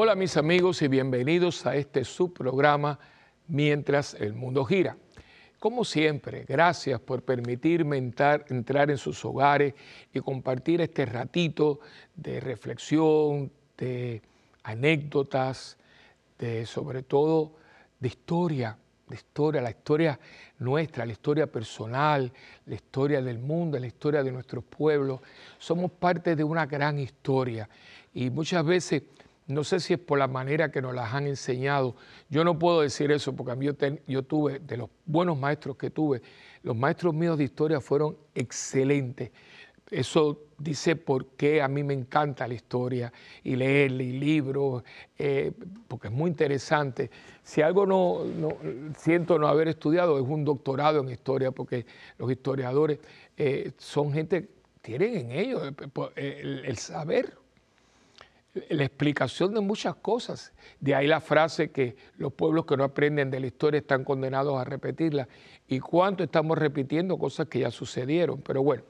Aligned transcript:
Hola 0.00 0.14
mis 0.14 0.36
amigos 0.36 0.80
y 0.82 0.86
bienvenidos 0.86 1.66
a 1.66 1.74
este 1.74 2.04
subprograma 2.04 3.00
Mientras 3.48 4.14
el 4.14 4.32
Mundo 4.32 4.64
Gira. 4.64 4.96
Como 5.58 5.84
siempre, 5.84 6.44
gracias 6.46 7.00
por 7.00 7.24
permitirme 7.24 7.96
entrar, 7.96 8.44
en 8.48 8.96
sus 8.96 9.24
hogares 9.24 9.74
y 10.14 10.20
compartir 10.20 10.82
este 10.82 11.04
ratito 11.04 11.80
de 12.14 12.38
reflexión, 12.38 13.50
de 13.76 14.22
anécdotas, 14.62 15.76
de 16.38 16.64
sobre 16.64 17.02
todo 17.02 17.54
de 17.98 18.06
historia, 18.06 18.78
de 19.08 19.16
historia, 19.16 19.60
la 19.60 19.70
historia 19.70 20.20
nuestra, 20.60 21.06
la 21.06 21.12
historia 21.12 21.48
personal, 21.48 22.32
la 22.66 22.74
historia 22.76 23.20
del 23.20 23.40
mundo, 23.40 23.76
la 23.80 23.88
historia 23.88 24.22
de 24.22 24.30
nuestros 24.30 24.62
pueblos. 24.62 25.22
Somos 25.58 25.90
parte 25.90 26.36
de 26.36 26.44
una 26.44 26.66
gran 26.66 27.00
historia 27.00 27.68
y 28.14 28.30
muchas 28.30 28.64
veces 28.64 29.02
no 29.48 29.64
sé 29.64 29.80
si 29.80 29.94
es 29.94 29.98
por 29.98 30.18
la 30.18 30.28
manera 30.28 30.70
que 30.70 30.82
nos 30.82 30.94
las 30.94 31.14
han 31.14 31.26
enseñado. 31.26 31.96
Yo 32.28 32.44
no 32.44 32.58
puedo 32.58 32.82
decir 32.82 33.10
eso 33.10 33.34
porque 33.34 33.52
a 33.52 33.56
mí 33.56 33.66
yo, 34.06 34.22
tuve, 34.22 34.58
de 34.60 34.76
los 34.76 34.90
buenos 35.06 35.38
maestros 35.38 35.76
que 35.76 35.90
tuve, 35.90 36.20
los 36.62 36.76
maestros 36.76 37.14
míos 37.14 37.38
de 37.38 37.44
historia 37.44 37.80
fueron 37.80 38.16
excelentes. 38.34 39.30
Eso 39.90 40.42
dice 40.58 40.96
por 40.96 41.28
qué 41.28 41.62
a 41.62 41.68
mí 41.68 41.82
me 41.82 41.94
encanta 41.94 42.46
la 42.46 42.52
historia 42.52 43.10
y 43.42 43.56
leerle 43.56 44.04
y 44.04 44.18
libros, 44.18 44.84
eh, 45.16 45.50
porque 45.88 46.08
es 46.08 46.12
muy 46.12 46.28
interesante. 46.28 47.10
Si 47.42 47.62
algo 47.62 47.86
no, 47.86 48.20
siento 48.98 49.38
no 49.38 49.48
haber 49.48 49.68
estudiado 49.68 50.18
es 50.18 50.28
un 50.28 50.44
doctorado 50.44 51.00
en 51.00 51.08
historia, 51.08 51.52
porque 51.52 51.86
los 52.18 52.30
historiadores 52.30 52.98
eh, 53.38 53.72
son 53.78 54.12
gente, 54.12 54.50
tienen 54.82 55.16
en 55.16 55.32
ellos 55.32 55.72
eh, 56.16 56.62
el 56.66 56.76
saber 56.76 57.32
la 58.68 58.84
explicación 58.84 59.54
de 59.54 59.60
muchas 59.60 59.94
cosas. 59.96 60.52
De 60.80 60.94
ahí 60.94 61.06
la 61.06 61.20
frase 61.20 61.70
que 61.70 61.96
los 62.16 62.32
pueblos 62.32 62.66
que 62.66 62.76
no 62.76 62.84
aprenden 62.84 63.30
de 63.30 63.40
la 63.40 63.46
historia 63.46 63.78
están 63.78 64.04
condenados 64.04 64.58
a 64.58 64.64
repetirla. 64.64 65.28
¿Y 65.66 65.80
cuánto 65.80 66.24
estamos 66.24 66.58
repitiendo 66.58 67.18
cosas 67.18 67.48
que 67.48 67.60
ya 67.60 67.70
sucedieron? 67.70 68.40
Pero 68.42 68.62
bueno, 68.62 68.84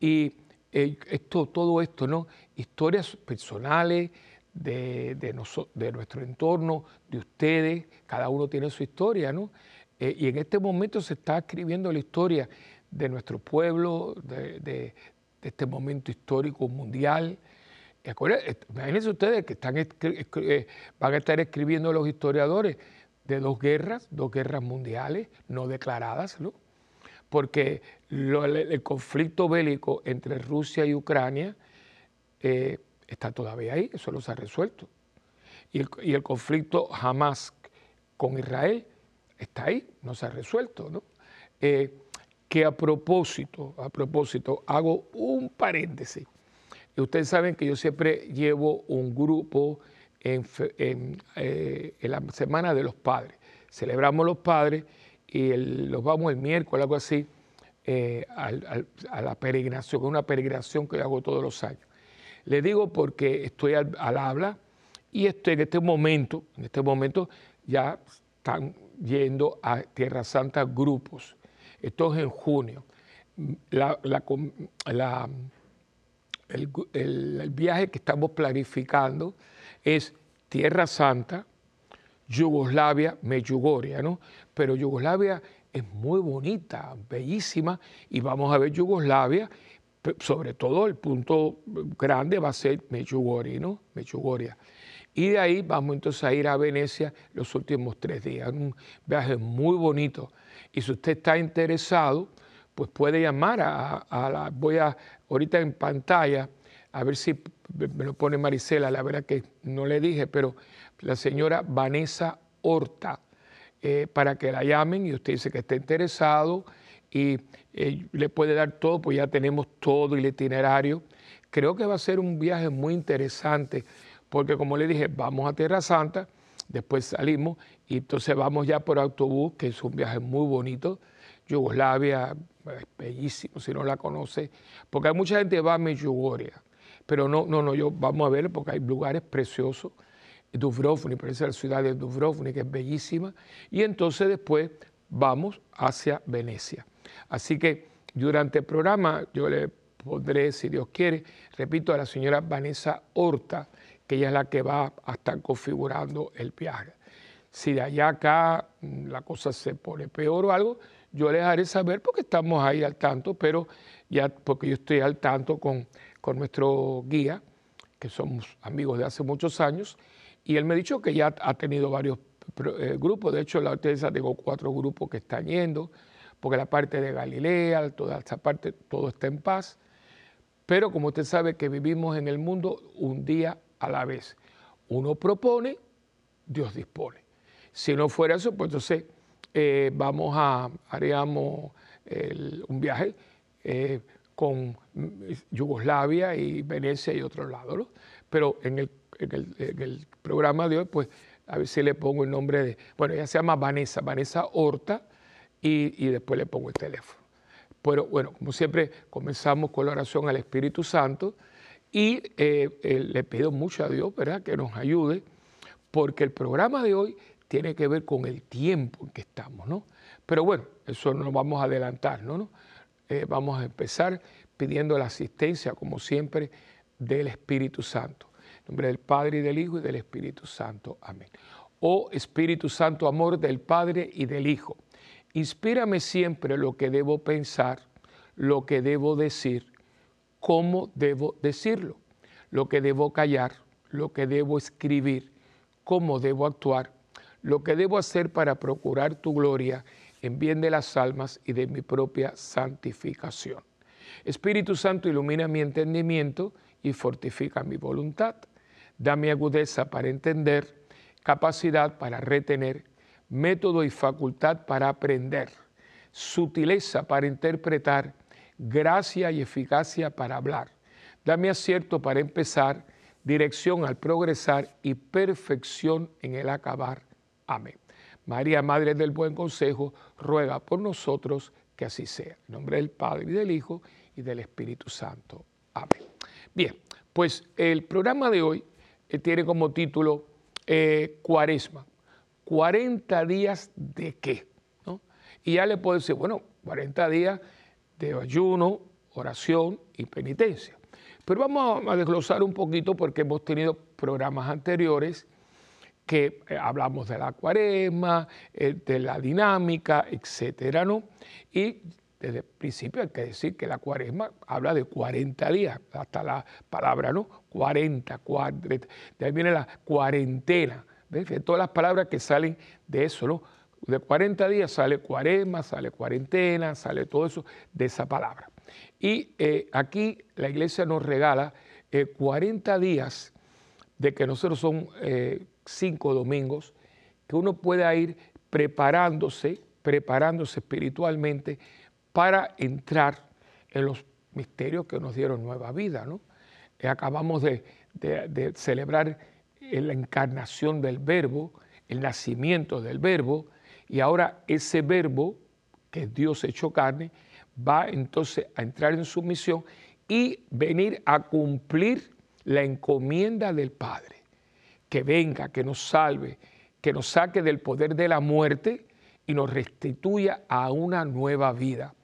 y 0.00 0.34
eh, 0.72 0.96
esto, 1.10 1.46
todo 1.46 1.80
esto, 1.80 2.06
¿no? 2.06 2.26
Historias 2.56 3.16
personales 3.16 4.10
de, 4.52 5.14
de, 5.14 5.92
nuestro 5.92 6.22
entorno, 6.22 6.84
de 7.08 7.18
ustedes, 7.18 7.86
cada 8.06 8.28
uno 8.28 8.48
tiene 8.48 8.70
su 8.70 8.82
historia, 8.82 9.32
¿no? 9.32 9.50
Eh, 9.98 10.14
y 10.18 10.28
en 10.28 10.38
este 10.38 10.58
momento 10.58 11.00
se 11.00 11.14
está 11.14 11.38
escribiendo 11.38 11.92
la 11.92 11.98
historia 11.98 12.48
de 12.90 13.08
nuestro 13.08 13.38
pueblo, 13.38 14.14
de, 14.22 14.60
de 14.60 14.94
este 15.42 15.66
momento 15.66 16.10
histórico 16.10 16.68
mundial, 16.68 17.38
Imagínense 18.04 19.10
ustedes 19.10 19.44
que 19.44 19.56
eh, 20.36 20.66
van 20.98 21.14
a 21.14 21.16
estar 21.16 21.38
escribiendo 21.38 21.92
los 21.92 22.08
historiadores 22.08 22.76
de 23.24 23.38
dos 23.38 23.58
guerras, 23.58 24.08
dos 24.10 24.30
guerras 24.30 24.62
mundiales 24.62 25.28
no 25.46 25.68
declaradas, 25.68 26.40
¿no? 26.40 26.52
porque 27.32 27.80
el, 28.10 28.82
conflicto 28.82 29.48
bélico 29.48 30.02
entre 30.04 30.38
Rusia 30.38 30.84
y 30.84 30.94
Ucrania 30.94 31.56
eh, 32.40 32.78
está 33.06 33.32
todavía 33.32 33.72
ahí, 33.72 33.88
eso 33.90 34.12
no 34.12 34.20
se 34.20 34.32
ha 34.32 34.34
resuelto. 34.34 34.86
Y 35.72 35.80
el, 36.12 36.22
conflicto 36.22 36.94
Hamas 36.94 37.54
con 38.18 38.38
Israel 38.38 38.84
está 39.38 39.64
ahí, 39.64 39.88
no 40.02 40.14
se 40.14 40.26
ha 40.26 40.28
resuelto. 40.28 40.90
¿no? 40.90 41.02
Eh, 41.58 41.94
que 42.50 42.66
a 42.66 42.72
propósito, 42.72 43.74
a 43.78 43.88
propósito, 43.88 44.62
hago 44.66 45.08
un 45.14 45.48
paréntesis 45.48 46.26
y 46.96 47.00
ustedes 47.00 47.28
saben 47.28 47.54
que 47.54 47.66
yo 47.66 47.76
siempre 47.76 48.28
llevo 48.32 48.84
un 48.88 49.14
grupo 49.14 49.80
en, 50.20 50.44
eh, 51.36 51.94
la 52.00 52.22
Semana 52.32 52.74
de 52.74 52.82
los 52.82 52.94
Padres. 52.94 53.36
Celebramos 53.70 54.26
los 54.26 54.38
padres 54.38 54.84
y 55.26 55.56
los 55.56 56.02
vamos 56.04 56.32
el 56.32 56.38
miércoles, 56.38 56.82
algo 56.82 56.96
así, 56.96 57.26
eh, 57.84 58.26
a 58.28 59.22
la 59.22 59.34
peregrinación, 59.34 60.04
una 60.04 60.22
peregrinación 60.22 60.86
que 60.86 60.98
yo 60.98 61.04
hago 61.04 61.22
todos 61.22 61.42
los 61.42 61.64
años. 61.64 61.80
Le 62.44 62.60
digo 62.60 62.92
porque 62.92 63.44
estoy 63.44 63.74
al, 63.74 63.96
habla 63.98 64.58
y 65.10 65.26
estoy 65.26 65.54
en 65.54 65.60
este 65.60 65.80
momento, 65.80 66.44
en 66.56 66.64
este 66.64 66.82
momento 66.82 67.28
ya 67.66 67.98
están 68.36 68.74
yendo 69.02 69.58
a 69.62 69.82
Tierra 69.82 70.24
Santa 70.24 70.64
grupos. 70.64 71.36
Esto 71.80 72.14
es 72.14 72.22
en 72.22 72.28
junio. 72.28 72.84
la 73.70 74.20
el, 76.52 77.50
viaje 77.50 77.90
que 77.90 77.98
estamos 77.98 78.30
planificando 78.32 79.34
es 79.82 80.14
Tierra 80.48 80.86
Santa, 80.86 81.46
Yugoslavia, 82.28 83.18
Medjugorje, 83.22 84.02
¿no? 84.02 84.20
Pero 84.54 84.76
Yugoslavia 84.76 85.42
es 85.72 85.84
muy 85.94 86.20
bonita, 86.20 86.94
bellísima, 87.08 87.80
y 88.10 88.20
vamos 88.20 88.52
a 88.54 88.58
ver 88.58 88.70
Yugoslavia, 88.70 89.50
sobre 90.18 90.54
todo 90.54 90.86
el 90.86 90.96
punto 90.96 91.60
grande 91.66 92.38
va 92.38 92.50
a 92.50 92.52
ser 92.52 92.82
Medjugorje, 92.90 93.58
¿no? 93.58 93.80
Medjugorje. 93.94 94.54
Y 95.14 95.30
de 95.30 95.38
ahí 95.38 95.62
vamos 95.62 95.94
entonces 95.94 96.24
a 96.24 96.32
ir 96.32 96.48
a 96.48 96.56
Venecia 96.56 97.12
los 97.34 97.54
últimos 97.54 97.98
tres 97.98 98.24
días, 98.24 98.50
un 98.50 98.74
viaje 99.06 99.36
muy 99.36 99.76
bonito. 99.76 100.32
Y 100.72 100.80
si 100.80 100.92
usted 100.92 101.18
está 101.18 101.36
interesado, 101.36 102.28
pues 102.74 102.90
puede 102.90 103.20
llamar 103.20 103.60
a, 103.60 104.30
la, 104.30 104.50
voy 104.52 104.78
a, 104.78 104.96
ahorita 105.28 105.60
en 105.60 105.72
pantalla, 105.72 106.48
a 106.92 107.04
ver 107.04 107.16
si 107.16 107.34
me 107.74 108.04
lo 108.04 108.14
pone 108.14 108.38
Marisela, 108.38 108.90
la 108.90 109.02
verdad 109.02 109.24
que 109.24 109.42
no 109.62 109.86
le 109.86 110.00
dije, 110.00 110.26
pero 110.26 110.54
la 111.00 111.16
señora 111.16 111.62
Vanessa 111.66 112.38
Horta, 112.62 113.20
eh, 113.80 114.06
para 114.12 114.36
que 114.36 114.52
la 114.52 114.62
llamen 114.62 115.06
y 115.06 115.14
usted 115.14 115.32
dice 115.32 115.50
que 115.50 115.58
está 115.58 115.74
interesado 115.74 116.64
y 117.10 117.38
eh, 117.74 118.06
le 118.12 118.28
puede 118.28 118.54
dar 118.54 118.72
todo, 118.72 119.00
pues 119.02 119.16
ya 119.16 119.26
tenemos 119.26 119.66
todo 119.80 120.16
el 120.16 120.24
itinerario. 120.24 121.02
Creo 121.50 121.74
que 121.74 121.84
va 121.84 121.94
a 121.94 121.98
ser 121.98 122.20
un 122.20 122.38
viaje 122.38 122.70
muy 122.70 122.94
interesante, 122.94 123.84
porque 124.28 124.56
como 124.56 124.76
le 124.76 124.86
dije, 124.86 125.08
vamos 125.08 125.50
a 125.50 125.52
Tierra 125.54 125.80
Santa, 125.80 126.28
después 126.68 127.06
salimos 127.06 127.58
y 127.86 127.98
entonces 127.98 128.34
vamos 128.34 128.66
ya 128.66 128.80
por 128.80 128.98
autobús, 128.98 129.54
que 129.58 129.66
es 129.68 129.82
un 129.82 129.92
viaje 129.92 130.18
muy 130.18 130.46
bonito. 130.46 131.00
Yugoslavia, 131.52 132.34
es 132.66 132.86
bellísimo 132.96 133.60
si 133.60 133.72
no 133.72 133.84
la 133.84 133.96
conoce, 133.96 134.50
porque 134.88 135.08
hay 135.08 135.14
mucha 135.14 135.38
gente 135.38 135.56
que 135.56 135.62
va 135.62 135.74
a 135.74 135.78
Medjugorje, 135.78 136.52
pero 137.06 137.28
no, 137.28 137.46
no, 137.46 137.62
no, 137.62 137.74
yo 137.74 137.90
vamos 137.90 138.26
a 138.26 138.30
ver 138.30 138.50
porque 138.50 138.72
hay 138.72 138.80
lugares 138.80 139.22
preciosos. 139.22 139.92
Dubrovnik, 140.54 141.18
parece 141.18 141.46
la 141.46 141.52
ciudad 141.52 141.82
de 141.82 141.94
Dubrovnik, 141.94 142.52
que 142.52 142.60
es 142.60 142.70
bellísima, 142.70 143.34
y 143.70 143.82
entonces 143.82 144.28
después 144.28 144.70
vamos 145.08 145.60
hacia 145.72 146.20
Venecia. 146.26 146.86
Así 147.30 147.58
que 147.58 147.88
durante 148.12 148.58
el 148.58 148.64
programa 148.66 149.24
yo 149.32 149.48
le 149.48 149.68
pondré, 149.68 150.52
si 150.52 150.68
Dios 150.68 150.88
quiere, 150.92 151.24
repito, 151.56 151.94
a 151.94 151.96
la 151.96 152.06
señora 152.06 152.40
Vanessa 152.40 153.02
Horta, 153.14 153.68
que 154.06 154.16
ella 154.16 154.28
es 154.28 154.34
la 154.34 154.44
que 154.44 154.60
va 154.60 154.92
a 155.04 155.12
estar 155.12 155.40
configurando 155.40 156.32
el 156.36 156.52
viaje. 156.52 156.92
Si 157.50 157.72
de 157.74 157.82
allá 157.82 158.08
acá 158.08 158.68
mm, 158.80 159.06
la 159.08 159.22
cosa 159.22 159.52
se 159.52 159.74
pone 159.74 160.08
peor 160.08 160.46
o 160.46 160.52
algo, 160.52 160.78
yo 161.12 161.30
les 161.30 161.42
haré 161.42 161.64
saber 161.64 162.00
porque 162.00 162.22
estamos 162.22 162.64
ahí 162.64 162.82
al 162.82 162.96
tanto, 162.96 163.34
pero 163.34 163.68
ya 164.08 164.28
porque 164.28 164.68
yo 164.68 164.74
estoy 164.74 165.00
al 165.00 165.18
tanto 165.18 165.58
con, 165.58 165.86
con 166.20 166.38
nuestro 166.38 167.04
guía, 167.06 167.42
que 167.98 168.08
somos 168.08 168.56
amigos 168.62 168.98
de 168.98 169.04
hace 169.04 169.22
muchos 169.22 169.60
años, 169.60 169.96
y 170.44 170.56
él 170.56 170.64
me 170.64 170.74
ha 170.74 170.76
dicho 170.76 171.00
que 171.00 171.14
ya 171.14 171.34
ha 171.40 171.54
tenido 171.54 171.90
varios 171.90 172.18
eh, 172.78 172.96
grupos, 172.98 173.32
de 173.32 173.42
hecho 173.42 173.60
la 173.60 173.72
UTESA 173.72 174.10
tengo 174.10 174.34
cuatro 174.34 174.72
grupos 174.72 175.08
que 175.08 175.18
están 175.18 175.46
yendo, 175.46 175.92
porque 176.40 176.56
la 176.56 176.66
parte 176.66 177.00
de 177.00 177.12
Galilea, 177.12 177.90
toda 177.90 178.18
esta 178.18 178.36
parte, 178.36 178.72
todo 178.72 179.08
está 179.08 179.28
en 179.28 179.38
paz, 179.38 179.78
pero 180.66 180.90
como 180.90 181.08
usted 181.08 181.24
sabe 181.24 181.56
que 181.56 181.68
vivimos 181.68 182.16
en 182.16 182.26
el 182.26 182.38
mundo 182.38 182.82
un 182.96 183.24
día 183.24 183.58
a 183.78 183.88
la 183.88 184.04
vez. 184.04 184.36
Uno 184.88 185.14
propone, 185.14 185.76
Dios 186.46 186.74
dispone. 186.74 187.20
Si 187.72 187.94
no 187.94 188.08
fuera 188.08 188.36
eso, 188.36 188.52
pues 188.52 188.68
entonces 188.68 189.04
eh, 189.54 189.90
vamos 189.94 190.34
a, 190.36 190.70
haríamos 190.88 191.72
un 192.68 192.80
viaje 192.80 193.14
eh, 193.64 194.00
con 194.34 194.76
Yugoslavia 195.50 196.34
y 196.34 196.62
Venecia 196.62 197.12
y 197.12 197.22
otros 197.22 197.50
lados, 197.50 197.86
Pero 198.28 198.58
en 198.62 198.78
el, 198.78 198.90
programa 200.22 200.68
de 200.68 200.78
hoy, 200.78 200.84
pues 200.84 201.08
a 201.46 201.58
ver 201.58 201.68
si 201.68 201.82
le 201.82 201.94
pongo 201.94 202.24
el 202.24 202.30
nombre 202.30 202.64
de, 202.64 202.78
bueno, 202.96 203.14
ella 203.14 203.26
se 203.26 203.38
llama 203.38 203.56
Vanessa, 203.56 204.00
Vanessa 204.00 204.46
Horta, 204.52 205.02
y, 205.60 206.08
después 206.08 206.38
le 206.38 206.46
pongo 206.46 206.68
el 206.68 206.74
teléfono. 206.74 207.20
Pero 207.82 208.06
bueno, 208.06 208.32
como 208.32 208.52
siempre, 208.52 208.90
comenzamos 209.10 209.70
con 209.70 209.86
la 209.86 209.92
oración 209.92 210.28
al 210.28 210.36
Espíritu 210.36 210.82
Santo 210.82 211.34
y 211.92 212.20
eh, 212.36 212.70
le 212.82 213.22
pido 213.22 213.52
mucho 213.52 213.84
a 213.84 213.88
Dios, 213.88 214.14
¿verdad?, 214.14 214.42
que 214.42 214.56
nos 214.56 214.74
ayude, 214.76 215.22
porque 215.92 216.24
el 216.24 216.32
programa 216.32 216.82
de 216.82 216.94
hoy 216.94 217.16
tiene 217.52 217.74
que 217.74 217.86
ver 217.86 218.06
con 218.06 218.24
el 218.24 218.40
tiempo 218.40 219.04
en 219.04 219.10
que 219.10 219.20
estamos, 219.20 219.68
¿no? 219.68 219.84
Pero 220.24 220.42
bueno, 220.42 220.64
eso 220.86 221.12
no 221.12 221.30
vamos 221.30 221.60
a 221.60 221.64
adelantar, 221.64 222.22
¿no? 222.22 222.48
Eh, 223.10 223.26
vamos 223.28 223.60
a 223.60 223.64
empezar 223.66 224.22
pidiendo 224.56 224.96
la 224.96 225.04
asistencia, 225.04 225.74
como 225.74 225.98
siempre, 225.98 226.50
del 226.98 227.26
Espíritu 227.26 227.82
Santo. 227.82 228.28
En 228.60 228.68
nombre 228.68 228.86
del 228.86 228.96
Padre 228.96 229.40
y 229.40 229.42
del 229.42 229.58
Hijo 229.58 229.76
y 229.76 229.82
del 229.82 229.96
Espíritu 229.96 230.46
Santo. 230.46 230.96
Amén. 231.02 231.28
Oh 231.80 232.08
Espíritu 232.10 232.70
Santo, 232.70 233.06
amor 233.06 233.38
del 233.38 233.60
Padre 233.60 234.08
y 234.10 234.24
del 234.24 234.46
Hijo, 234.46 234.78
inspírame 235.34 236.00
siempre 236.00 236.56
lo 236.56 236.78
que 236.78 236.88
debo 236.88 237.18
pensar, 237.18 237.82
lo 238.34 238.64
que 238.64 238.80
debo 238.80 239.14
decir, 239.14 239.66
cómo 240.40 240.90
debo 240.94 241.36
decirlo, 241.42 241.98
lo 242.50 242.70
que 242.70 242.80
debo 242.80 243.12
callar, 243.12 243.52
lo 243.90 244.14
que 244.14 244.26
debo 244.26 244.56
escribir, 244.56 245.30
cómo 245.84 246.18
debo 246.18 246.46
actuar, 246.46 247.01
lo 247.42 247.62
que 247.62 247.76
debo 247.76 247.98
hacer 247.98 248.32
para 248.32 248.56
procurar 248.56 249.16
tu 249.16 249.34
gloria 249.34 249.84
en 250.22 250.38
bien 250.38 250.60
de 250.60 250.70
las 250.70 250.96
almas 250.96 251.40
y 251.44 251.52
de 251.52 251.66
mi 251.66 251.82
propia 251.82 252.32
santificación. 252.36 253.62
Espíritu 254.24 254.76
Santo, 254.76 255.08
ilumina 255.08 255.48
mi 255.48 255.60
entendimiento 255.60 256.54
y 256.82 256.92
fortifica 256.92 257.62
mi 257.64 257.76
voluntad. 257.76 258.36
Dame 258.98 259.30
agudeza 259.30 259.90
para 259.90 260.08
entender, 260.08 260.86
capacidad 261.24 261.98
para 261.98 262.20
retener, 262.20 262.84
método 263.28 263.82
y 263.82 263.90
facultad 263.90 264.66
para 264.66 264.88
aprender, 264.88 265.50
sutileza 266.12 267.02
para 267.02 267.26
interpretar, 267.26 268.14
gracia 268.58 269.30
y 269.30 269.40
eficacia 269.40 270.10
para 270.10 270.36
hablar. 270.36 270.70
Dame 271.24 271.50
acierto 271.50 272.00
para 272.00 272.20
empezar, 272.20 272.84
dirección 273.24 273.84
al 273.84 273.96
progresar 273.96 274.76
y 274.82 274.94
perfección 274.94 276.10
en 276.20 276.34
el 276.34 276.48
acabar. 276.48 277.11
Amén. 277.46 277.78
María, 278.26 278.62
Madre 278.62 278.94
del 278.94 279.10
Buen 279.10 279.34
Consejo, 279.34 279.92
ruega 280.18 280.60
por 280.60 280.78
nosotros 280.78 281.52
que 281.76 281.84
así 281.84 282.06
sea. 282.06 282.36
En 282.48 282.52
nombre 282.54 282.76
del 282.76 282.90
Padre 282.90 283.24
y 283.24 283.32
del 283.32 283.50
Hijo 283.50 283.82
y 284.16 284.22
del 284.22 284.40
Espíritu 284.40 284.88
Santo. 284.88 285.44
Amén. 285.74 286.06
Bien, 286.54 286.76
pues 287.12 287.44
el 287.56 287.84
programa 287.84 288.30
de 288.30 288.42
hoy 288.42 288.64
eh, 289.08 289.18
tiene 289.18 289.44
como 289.44 289.72
título 289.72 290.26
eh, 290.66 291.18
Cuaresma. 291.22 291.86
40 292.44 293.24
días 293.26 293.70
de 293.76 294.16
qué? 294.16 294.52
Y 295.44 295.54
ya 295.54 295.66
le 295.66 295.76
puedo 295.76 295.98
decir, 295.98 296.14
bueno, 296.14 296.42
40 296.64 297.08
días 297.08 297.40
de 297.98 298.14
ayuno, 298.14 298.80
oración 299.14 299.80
y 299.96 300.06
penitencia. 300.06 300.76
Pero 301.24 301.40
vamos 301.40 301.82
a 301.88 301.96
desglosar 301.96 302.42
un 302.42 302.52
poquito 302.52 302.94
porque 302.94 303.22
hemos 303.22 303.44
tenido 303.44 303.74
programas 303.74 304.48
anteriores 304.48 305.26
que 306.12 306.42
eh, 306.46 306.58
hablamos 306.60 307.08
de 307.08 307.16
la 307.16 307.32
cuaresma, 307.32 308.28
de 308.52 308.98
la 308.98 309.18
dinámica, 309.18 310.04
etcétera, 310.10 310.84
¿no? 310.84 311.04
Y 311.50 311.80
desde 312.20 312.38
el 312.40 312.44
principio 312.44 313.00
hay 313.00 313.08
que 313.08 313.24
decir 313.24 313.56
que 313.56 313.66
la 313.66 313.78
cuaresma 313.78 314.30
habla 314.46 314.74
de 314.74 314.84
40 314.84 315.50
días, 315.50 315.80
hasta 315.90 316.22
la 316.22 316.44
palabra, 316.68 317.14
¿no? 317.14 317.26
40, 317.48 318.18
40 318.18 318.86
de 319.18 319.24
ahí 319.24 319.32
viene 319.32 319.52
la 319.52 319.66
cuarentena, 319.84 320.84
¿ves? 321.08 321.24
De 321.30 321.40
todas 321.40 321.60
las 321.60 321.70
palabras 321.70 322.08
que 322.08 322.20
salen 322.20 322.58
de 322.86 323.06
eso, 323.06 323.26
¿no? 323.26 323.42
De 323.86 323.98
40 323.98 324.46
días 324.50 324.70
sale 324.70 324.98
cuaresma, 324.98 325.62
sale 325.62 325.92
cuarentena, 325.92 326.74
sale 326.74 327.06
todo 327.06 327.24
eso 327.24 327.46
de 327.72 327.86
esa 327.86 328.04
palabra. 328.04 328.50
Y 329.00 329.30
eh, 329.38 329.70
aquí 329.72 330.18
la 330.34 330.50
iglesia 330.50 330.84
nos 330.84 331.02
regala 331.02 331.54
40 332.18 332.74
eh, 332.74 332.78
días 332.78 333.32
de 333.96 334.12
que 334.12 334.26
nosotros 334.26 334.58
son 334.58 334.88
eh, 335.00 335.46
cinco 335.64 336.14
domingos, 336.14 336.74
que 337.26 337.36
uno 337.36 337.54
pueda 337.54 337.94
ir 337.94 338.16
preparándose, 338.50 339.60
preparándose 339.82 340.60
espiritualmente 340.60 341.58
para 342.12 342.54
entrar 342.58 343.26
en 343.70 343.86
los 343.86 344.04
misterios 344.34 344.86
que 344.86 345.00
nos 345.00 345.14
dieron 345.14 345.42
nueva 345.42 345.72
vida. 345.72 346.04
¿no? 346.04 346.20
Eh, 346.78 346.88
acabamos 346.88 347.42
de, 347.42 347.64
celebrar 348.54 349.18
la 349.60 349.92
encarnación 349.92 350.80
del 350.80 350.98
verbo, 350.98 351.52
el 351.88 352.00
nacimiento 352.00 352.80
del 352.80 352.98
verbo, 352.98 353.46
y 353.88 354.00
ahora 354.00 354.42
ese 354.46 354.82
verbo, 354.82 355.36
que 355.90 356.04
es 356.04 356.14
Dios 356.14 356.42
hecho 356.44 356.70
carne, 356.70 357.10
va 357.56 357.88
entonces 357.88 358.46
a 358.56 358.62
entrar 358.62 358.94
en 358.94 359.04
su 359.04 359.22
misión 359.22 359.64
y 360.08 360.40
venir 360.50 361.02
a 361.04 361.22
cumplir 361.22 362.10
la 362.44 362.62
encomienda 362.62 363.52
del 363.52 363.70
Padre. 363.70 364.21
Que 364.92 365.02
venga, 365.02 365.48
que 365.48 365.64
nos 365.64 365.88
salve, 365.88 366.38
que 366.82 366.92
nos 366.92 367.06
saque 367.06 367.40
del 367.40 367.60
poder 367.60 367.96
de 367.96 368.08
la 368.08 368.20
muerte 368.20 368.84
y 369.26 369.32
nos 369.32 369.48
restituya 369.48 370.42
a 370.50 370.70
una 370.70 371.06
nueva 371.06 371.50
vida. 371.54 371.94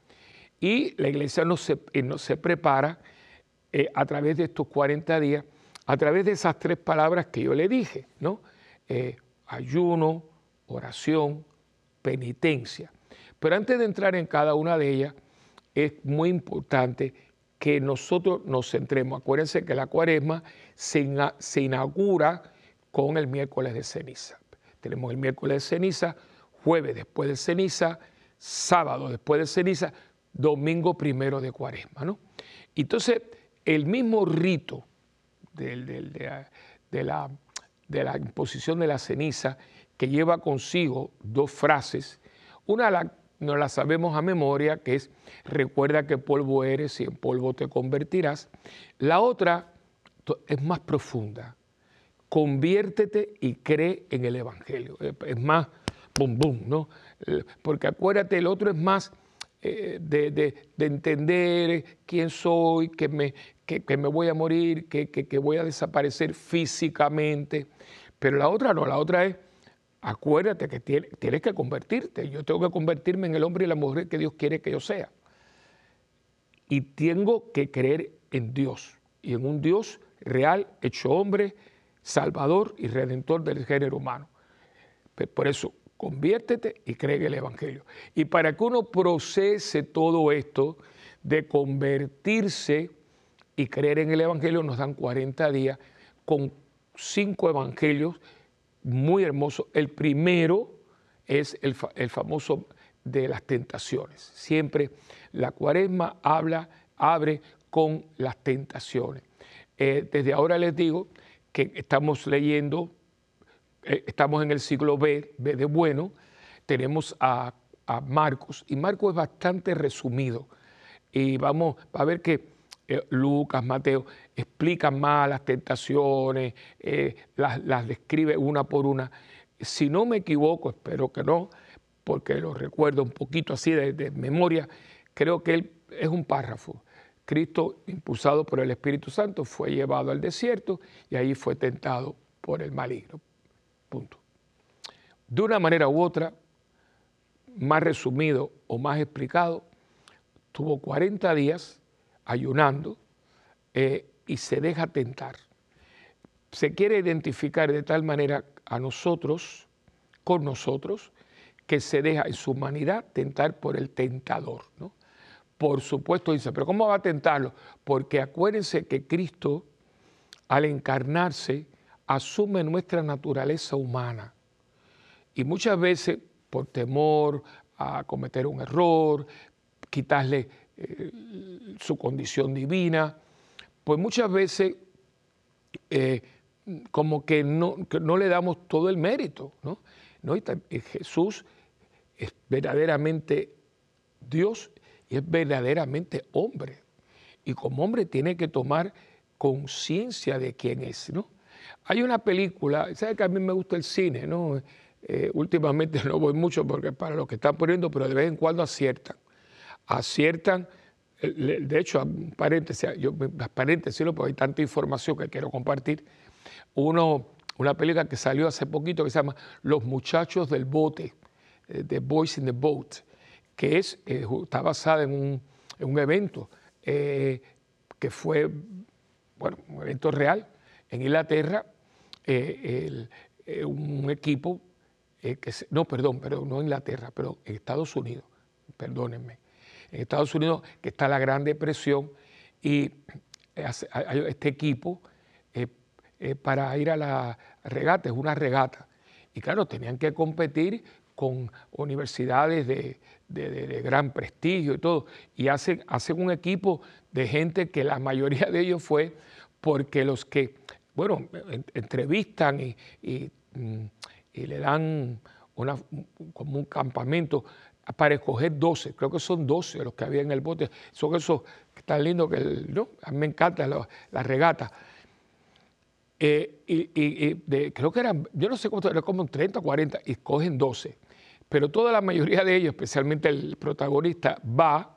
Y 0.59 0.95
la 0.97 1.11
iglesia 1.11 1.45
no 1.45 1.59
se, 1.59 1.81
eh, 1.93 2.09
se 2.17 2.39
prepara 2.39 2.99
eh, 3.75 3.91
a 3.95 4.07
través 4.07 4.39
de 4.39 4.45
estos 4.45 4.69
40 4.69 5.21
días, 5.21 5.45
a 5.85 5.99
través 5.99 6.25
de 6.25 6.33
esas 6.33 6.59
tres 6.59 6.79
palabras 6.79 7.27
que 7.27 7.43
yo 7.43 7.53
le 7.53 7.69
dije, 7.69 8.07
¿no? 8.21 8.41
Eh, 8.89 9.17
ayuno, 9.49 10.25
oración, 10.69 11.45
penitencia. 12.01 12.91
Pero 13.39 13.55
antes 13.55 13.79
de 13.79 13.85
entrar 13.85 14.15
en 14.15 14.25
cada 14.25 14.55
una 14.55 14.79
de 14.79 14.89
ellas, 14.89 15.15
es 15.75 16.03
muy 16.07 16.31
importante 16.31 17.13
que 17.59 17.83
nosotros 17.83 18.47
nos 18.47 18.71
centremos. 18.71 19.21
Acuérdense 19.21 19.67
que 19.67 19.75
la 19.75 19.89
cuaresma 19.89 20.43
se 20.75 21.61
inaugura 21.61 22.55
con 22.91 23.17
el 23.17 23.27
miércoles 23.27 23.75
de 23.75 23.83
ceniza. 23.83 24.39
Tenemos 24.81 25.11
el 25.11 25.17
miércoles 25.17 25.57
de 25.57 25.77
ceniza, 25.77 26.17
jueves 26.63 26.95
después 26.95 27.29
de 27.29 27.37
ceniza, 27.37 27.99
sábado 28.39 29.09
después 29.09 29.41
de 29.41 29.47
ceniza, 29.47 29.93
domingo 30.33 30.97
primero 30.97 31.41
de 31.41 31.53
cuaresma. 31.53 32.05
¿no? 32.05 32.19
Entonces, 32.75 33.21
el 33.65 33.87
mismo 33.87 34.25
rito 34.25 34.85
de, 35.53 35.77
la, 37.03 37.31
de, 37.89 38.05
la, 38.05 38.17
imposición 38.17 38.79
de 38.79 38.87
la 38.87 38.99
ceniza, 38.99 39.59
que 39.97 40.09
lleva 40.09 40.39
consigo 40.39 41.11
dos 41.21 41.51
frases, 41.51 42.21
una 42.67 42.91
la, 42.91 43.13
no 43.41 43.57
la 43.57 43.69
sabemos 43.69 44.17
a 44.17 44.23
memoria, 44.23 44.79
que 44.79 44.95
es, 44.95 45.11
recuerda 45.45 46.07
que 46.07 46.19
polvo 46.19 46.63
eres 46.65 47.01
y 47.01 47.05
en 47.05 47.17
polvo 47.17 47.55
te 47.55 47.69
convertirás. 47.69 48.49
La 48.99 49.21
otra 49.21 49.73
es 50.47 50.63
más 50.63 50.81
profunda, 50.81 51.57
conviértete 52.29 53.35
y 53.41 53.55
cree 53.57 54.05
en 54.11 54.25
el 54.25 54.37
Evangelio. 54.37 54.97
Es 55.27 55.41
más, 55.41 55.69
bum, 56.19 56.39
bum, 56.39 56.61
¿no? 56.67 56.89
Porque 57.63 57.87
acuérdate, 57.87 58.39
el 58.39 58.47
otro 58.47 58.71
es 58.71 58.77
más 58.77 59.13
eh, 59.61 59.99
de, 60.01 60.55
entender 60.79 61.85
quién 62.07 62.31
soy, 62.31 62.91
que 62.91 63.09
me, 63.09 63.35
me 63.67 64.09
voy 64.09 64.29
a 64.29 64.35
morir, 64.35 64.89
que, 64.89 65.09
que, 65.11 65.39
voy 65.39 65.57
a 65.57 65.65
desaparecer 65.65 66.35
físicamente. 66.35 67.67
Pero 68.19 68.37
la 68.37 68.49
otra 68.49 68.75
no, 68.75 68.87
la 68.87 68.99
otra 68.99 69.25
es, 69.25 69.37
acuérdate 70.01 70.69
que 70.69 70.81
tienes 70.81 71.43
que 71.43 71.55
convertirte. 71.55 72.29
Yo 72.29 72.45
tengo 72.45 72.61
que 72.61 72.71
convertirme 72.71 73.27
en 73.27 73.35
el 73.35 73.45
hombre 73.45 73.65
y 73.65 73.69
la 73.69 73.75
mujer 73.75 74.09
que 74.09 74.19
Dios 74.19 74.35
quiere 74.37 74.61
que 74.61 74.71
yo 74.71 74.81
sea. 74.81 75.11
Y 76.69 76.83
tengo 76.83 77.51
que 77.53 77.71
creer 77.71 78.13
en 78.31 78.53
Dios 78.53 78.97
y 79.23 79.33
en 79.35 79.47
un 79.47 79.61
Dios 79.61 80.01
real, 80.21 80.69
hecho 80.83 81.11
hombre, 81.11 81.57
salvador 82.09 82.75
y 82.79 82.89
redentor 82.89 83.45
del 83.45 83.67
género 83.67 83.99
humano. 83.99 84.31
Por 85.35 85.47
eso, 85.47 85.75
conviértete 85.99 86.81
y 86.87 86.95
cree 86.95 87.17
en 87.17 87.25
el 87.25 87.35
Evangelio. 87.35 87.85
Y 88.15 88.25
para 88.25 88.57
que 88.57 88.65
uno 88.65 88.85
procese 88.85 89.83
todo 89.83 90.33
esto 90.33 90.79
de 91.23 91.47
convertirse 91.47 92.91
y 93.57 93.67
creer 93.67 93.99
en 93.99 94.11
el 94.11 94.23
Evangelio, 94.23 94.63
nos 94.63 94.79
dan 94.79 94.95
40 94.95 95.53
días 95.53 95.79
con 96.25 96.51
cinco 96.95 97.51
evangelios 97.51 98.19
muy 98.83 99.25
hermosos. 99.25 99.67
El 99.75 99.91
primero 99.91 100.71
es 101.27 101.59
el, 101.61 101.75
famoso 101.75 102.69
de 103.05 103.29
las 103.29 103.43
tentaciones. 103.43 104.23
Siempre 104.35 104.93
la 105.33 105.51
cuaresma 105.51 106.17
habla, 106.23 106.71
abre 106.97 107.43
con 107.69 108.07
las 108.17 108.39
tentaciones. 108.39 109.25
Eh, 109.77 110.09
desde 110.11 110.33
ahora 110.33 110.57
les 110.57 110.75
digo 110.75 111.09
que 111.59 111.73
estamos 111.75 112.25
leyendo 112.29 112.93
eh, 113.83 114.05
estamos 114.07 114.45
en 114.45 114.53
el 114.53 114.61
siglo 114.61 114.97
B, 114.97 115.35
B 115.39 115.57
de 115.57 115.65
bueno, 115.65 116.13
tenemos 116.67 117.17
a, 117.19 117.53
Marcos, 118.07 118.65
y 118.69 118.77
Marcos 118.77 119.13
es 119.13 119.17
bastante 119.17 119.75
resumido. 119.75 120.47
Y 121.11 121.39
vamos 121.39 121.77
a 121.95 122.05
ver 122.05 122.21
que 122.21 122.51
eh, 122.87 123.03
Lucas, 123.09 123.65
Mateo 123.65 124.05
explican 124.37 125.01
más 125.01 125.29
las 125.29 125.43
tentaciones, 125.45 126.53
eh, 126.79 127.17
las, 127.35 127.89
describe 127.89 128.37
una 128.37 128.63
por 128.65 128.87
una. 128.87 129.11
Si 129.59 129.89
no 129.89 130.05
me 130.05 130.19
equivoco, 130.19 130.69
espero 130.69 131.11
que 131.11 131.25
no, 131.25 131.49
porque 132.05 132.35
lo 132.35 132.53
recuerdo 132.53 133.03
un 133.03 133.11
poquito 133.11 133.55
así 133.55 133.73
de, 133.73 133.95
de 133.95 134.11
memoria, 134.11 134.69
creo 135.15 135.43
que 135.43 135.55
él 135.55 135.73
es 135.91 136.09
un 136.09 136.25
párrafo. 136.25 136.85
Cristo, 137.29 137.83
impulsado 137.87 138.43
por 138.47 138.59
el 138.59 138.71
Espíritu 138.71 139.11
Santo, 139.11 139.45
fue 139.45 139.71
llevado 139.71 140.11
al 140.11 140.19
desierto 140.19 140.81
y 141.11 141.17
ahí 141.17 141.35
fue 141.35 141.57
tentado 141.57 142.17
por 142.41 142.63
el 142.63 142.73
maligno. 142.73 143.21
Punto. 143.91 144.19
De 145.27 145.43
una 145.43 145.59
manera 145.59 145.89
u 145.89 146.01
otra, 146.01 146.33
más 147.59 147.83
resumido 147.83 148.51
o 148.67 148.79
más 148.79 148.99
explicado, 148.99 149.63
tuvo 150.53 150.81
40 150.81 151.35
días 151.35 151.83
ayunando 152.25 152.97
eh, 153.75 154.07
y 154.27 154.39
se 154.39 154.63
deja 154.63 154.87
tentar. 154.87 155.37
se 156.51 156.73
quiere 156.73 156.97
identificar 156.97 157.71
de 157.71 157.83
tal 157.83 158.05
manera 158.05 158.47
a 158.65 158.79
nosotros, 158.79 159.69
con 160.25 160.45
nosotros, 160.45 161.13
que 161.67 161.81
se 161.81 162.01
deja 162.01 162.23
en 162.23 162.33
su 162.33 162.53
humanidad 162.53 163.05
tentar 163.13 163.61
por 163.61 163.77
el 163.77 163.91
tentador. 163.91 164.63
¿no? 164.79 164.93
Por 165.59 165.81
supuesto 165.81 166.33
dice, 166.33 166.53
pero 166.53 166.65
¿cómo 166.65 166.87
va 166.87 166.95
a 166.95 167.03
tentarlo? 167.03 167.53
Porque 167.83 168.21
acuérdense 168.21 168.87
que 168.87 169.07
Cristo, 169.07 169.67
al 170.47 170.65
encarnarse, 170.65 171.67
asume 172.07 172.63
nuestra 172.63 173.03
naturaleza 173.03 173.75
humana. 173.75 174.33
Y 175.35 175.43
muchas 175.43 175.79
veces, 175.79 176.19
por 176.49 176.67
temor 176.67 177.43
a 177.77 178.05
cometer 178.05 178.47
un 178.47 178.61
error, 178.61 179.27
quitarle 179.91 180.49
eh, 180.77 181.11
su 181.81 181.97
condición 181.99 182.55
divina, 182.55 183.17
pues 183.83 183.99
muchas 183.99 184.31
veces 184.31 184.77
eh, 185.91 186.23
como 186.91 187.25
que 187.25 187.43
no, 187.43 187.77
no, 188.01 188.17
le 188.17 188.29
damos 188.29 188.69
todo 188.69 188.89
el 188.89 188.97
mérito. 188.97 189.53
¿no? 189.63 189.81
¿No? 190.23 190.37
Y 190.37 190.81
Jesús 190.81 191.45
es 192.17 192.33
verdaderamente 192.49 193.55
Dios 194.21 194.71
y 195.09 195.17
es 195.17 195.29
verdaderamente 195.29 196.25
hombre. 196.33 196.83
Y 197.45 197.55
como 197.55 197.85
hombre 197.85 198.05
tiene 198.05 198.37
que 198.37 198.49
tomar 198.49 198.93
conciencia 199.39 200.39
de 200.39 200.55
quién 200.55 200.83
es. 200.83 201.11
¿no? 201.11 201.29
Hay 201.85 202.03
una 202.03 202.19
película, 202.19 202.95
¿sabes 202.95 203.17
que 203.17 203.25
a 203.25 203.29
mí 203.29 203.41
me 203.41 203.53
gusta 203.53 203.77
el 203.77 203.85
cine? 203.85 204.27
¿no? 204.27 204.61
Eh, 205.03 205.31
últimamente 205.33 206.03
no 206.05 206.19
voy 206.19 206.35
mucho 206.35 206.67
porque 206.67 206.93
para 206.93 207.15
lo 207.15 207.27
que 207.27 207.37
están 207.37 207.57
poniendo, 207.57 207.91
pero 207.91 208.09
de 208.09 208.15
vez 208.15 208.29
en 208.29 208.37
cuando 208.37 208.63
aciertan. 208.63 209.17
Aciertan, 209.87 210.69
de 211.23 211.79
hecho, 211.79 212.07
paréntesis, 212.37 212.91
yo, 212.99 213.15
paréntesis, 213.55 214.07
porque 214.15 214.31
hay 214.31 214.35
tanta 214.35 214.61
información 214.61 215.17
que 215.17 215.29
quiero 215.29 215.51
compartir. 215.51 216.05
Uno, 216.75 217.29
una 217.57 217.75
película 217.75 218.07
que 218.07 218.17
salió 218.17 218.47
hace 218.47 218.67
poquito 218.67 219.03
que 219.03 219.11
se 219.11 219.19
llama 219.19 219.35
Los 219.63 219.85
muchachos 219.85 220.51
del 220.51 220.67
bote, 220.67 221.15
eh, 221.69 221.85
The 221.85 222.01
Boys 222.01 222.39
in 222.39 222.45
the 222.45 222.53
Boat, 222.53 222.97
que 223.59 223.79
es, 223.79 223.99
eh, 224.07 224.25
está 224.45 224.63
basada 224.63 225.03
en 225.03 225.13
un, 225.13 225.43
en 225.79 225.91
un 225.91 225.99
evento 225.99 226.49
que 226.83 228.11
fue, 228.11 228.49
bueno, 229.37 229.59
un 229.69 229.83
evento 229.83 230.11
real 230.11 230.49
en 230.89 231.03
Inglaterra, 231.03 231.67
un 232.27 234.11
equipo 234.11 234.63
eh, 235.23 235.39
no, 235.71 235.85
perdón, 235.85 236.21
pero 236.21 236.45
no 236.45 236.57
en 236.57 236.63
Inglaterra, 236.63 237.11
pero 237.13 237.39
en 237.45 237.57
Estados 237.57 237.97
Unidos, 237.97 238.25
perdónenme, 238.77 239.39
en 239.91 240.03
Estados 240.03 240.35
Unidos 240.35 240.63
que 240.81 240.91
está 240.91 241.09
la 241.09 241.19
Gran 241.19 241.43
Depresión 241.45 242.13
y 242.63 242.93
este 243.55 244.49
equipo 244.49 245.03
eh, 245.53 245.67
eh, 246.21 246.35
para 246.37 246.77
ir 246.79 246.91
a 246.91 246.97
la 246.97 247.39
regata, 247.65 248.09
es 248.09 248.15
una 248.15 248.35
regata. 248.35 248.87
Y 249.35 249.41
claro, 249.41 249.67
tenían 249.67 249.99
que 249.99 250.15
competir 250.15 250.85
con 251.19 251.51
universidades 251.73 252.67
de, 252.67 253.01
gran 253.83 254.13
prestigio 254.13 254.75
y 254.75 254.79
todo. 254.79 255.07
Y 255.35 255.49
hacen, 255.49 255.83
hacen 255.89 256.23
un 256.23 256.31
equipo 256.31 256.81
de 257.11 257.27
gente 257.27 257.71
que 257.71 257.83
la 257.83 257.99
mayoría 257.99 258.47
de 258.51 258.61
ellos 258.61 258.83
fue 258.83 259.17
porque 259.61 260.05
los 260.05 260.25
que, 260.25 260.55
bueno, 260.95 261.29
entrevistan 261.75 262.61
y 262.61 263.31
mm, 263.55 263.87
y 264.39 264.47
le 264.47 264.59
dan 264.59 265.21
como 266.33 266.59
un 266.59 266.65
campamento 266.67 267.45
para 267.97 268.15
escoger 268.15 268.59
12, 268.59 268.95
creo 268.95 269.11
que 269.11 269.19
son 269.19 269.47
12 269.47 269.83
los 269.83 269.95
que 269.95 270.05
había 270.05 270.21
en 270.21 270.31
el 270.31 270.41
bote, 270.41 270.71
son 270.93 271.15
esos 271.15 271.43
que 271.43 271.81
están 271.81 272.05
lindos, 272.05 272.31
que 272.31 272.65
¿no? 272.69 272.91
a 273.03 273.11
mí 273.11 273.17
me 273.17 273.27
encanta 273.27 273.67
la, 273.67 274.23
regata. 274.23 274.71
Eh, 276.21 276.63
y, 276.67 277.71
creo 277.71 277.91
que 277.91 278.01
eran, 278.01 278.29
yo 278.33 278.49
no 278.49 278.57
sé 278.57 278.69
cuántos, 278.69 278.91
eran 278.91 279.03
como 279.03 279.25
30 279.25 279.59
o 279.59 279.63
40, 279.63 280.01
y 280.05 280.13
escogen 280.13 280.59
12. 280.59 280.99
Pero 281.49 281.71
toda 281.71 281.93
la 281.93 282.01
mayoría 282.01 282.45
de 282.45 282.57
ellos, 282.57 282.75
especialmente 282.75 283.29
el 283.29 283.57
protagonista, 283.57 284.41
va 284.45 284.97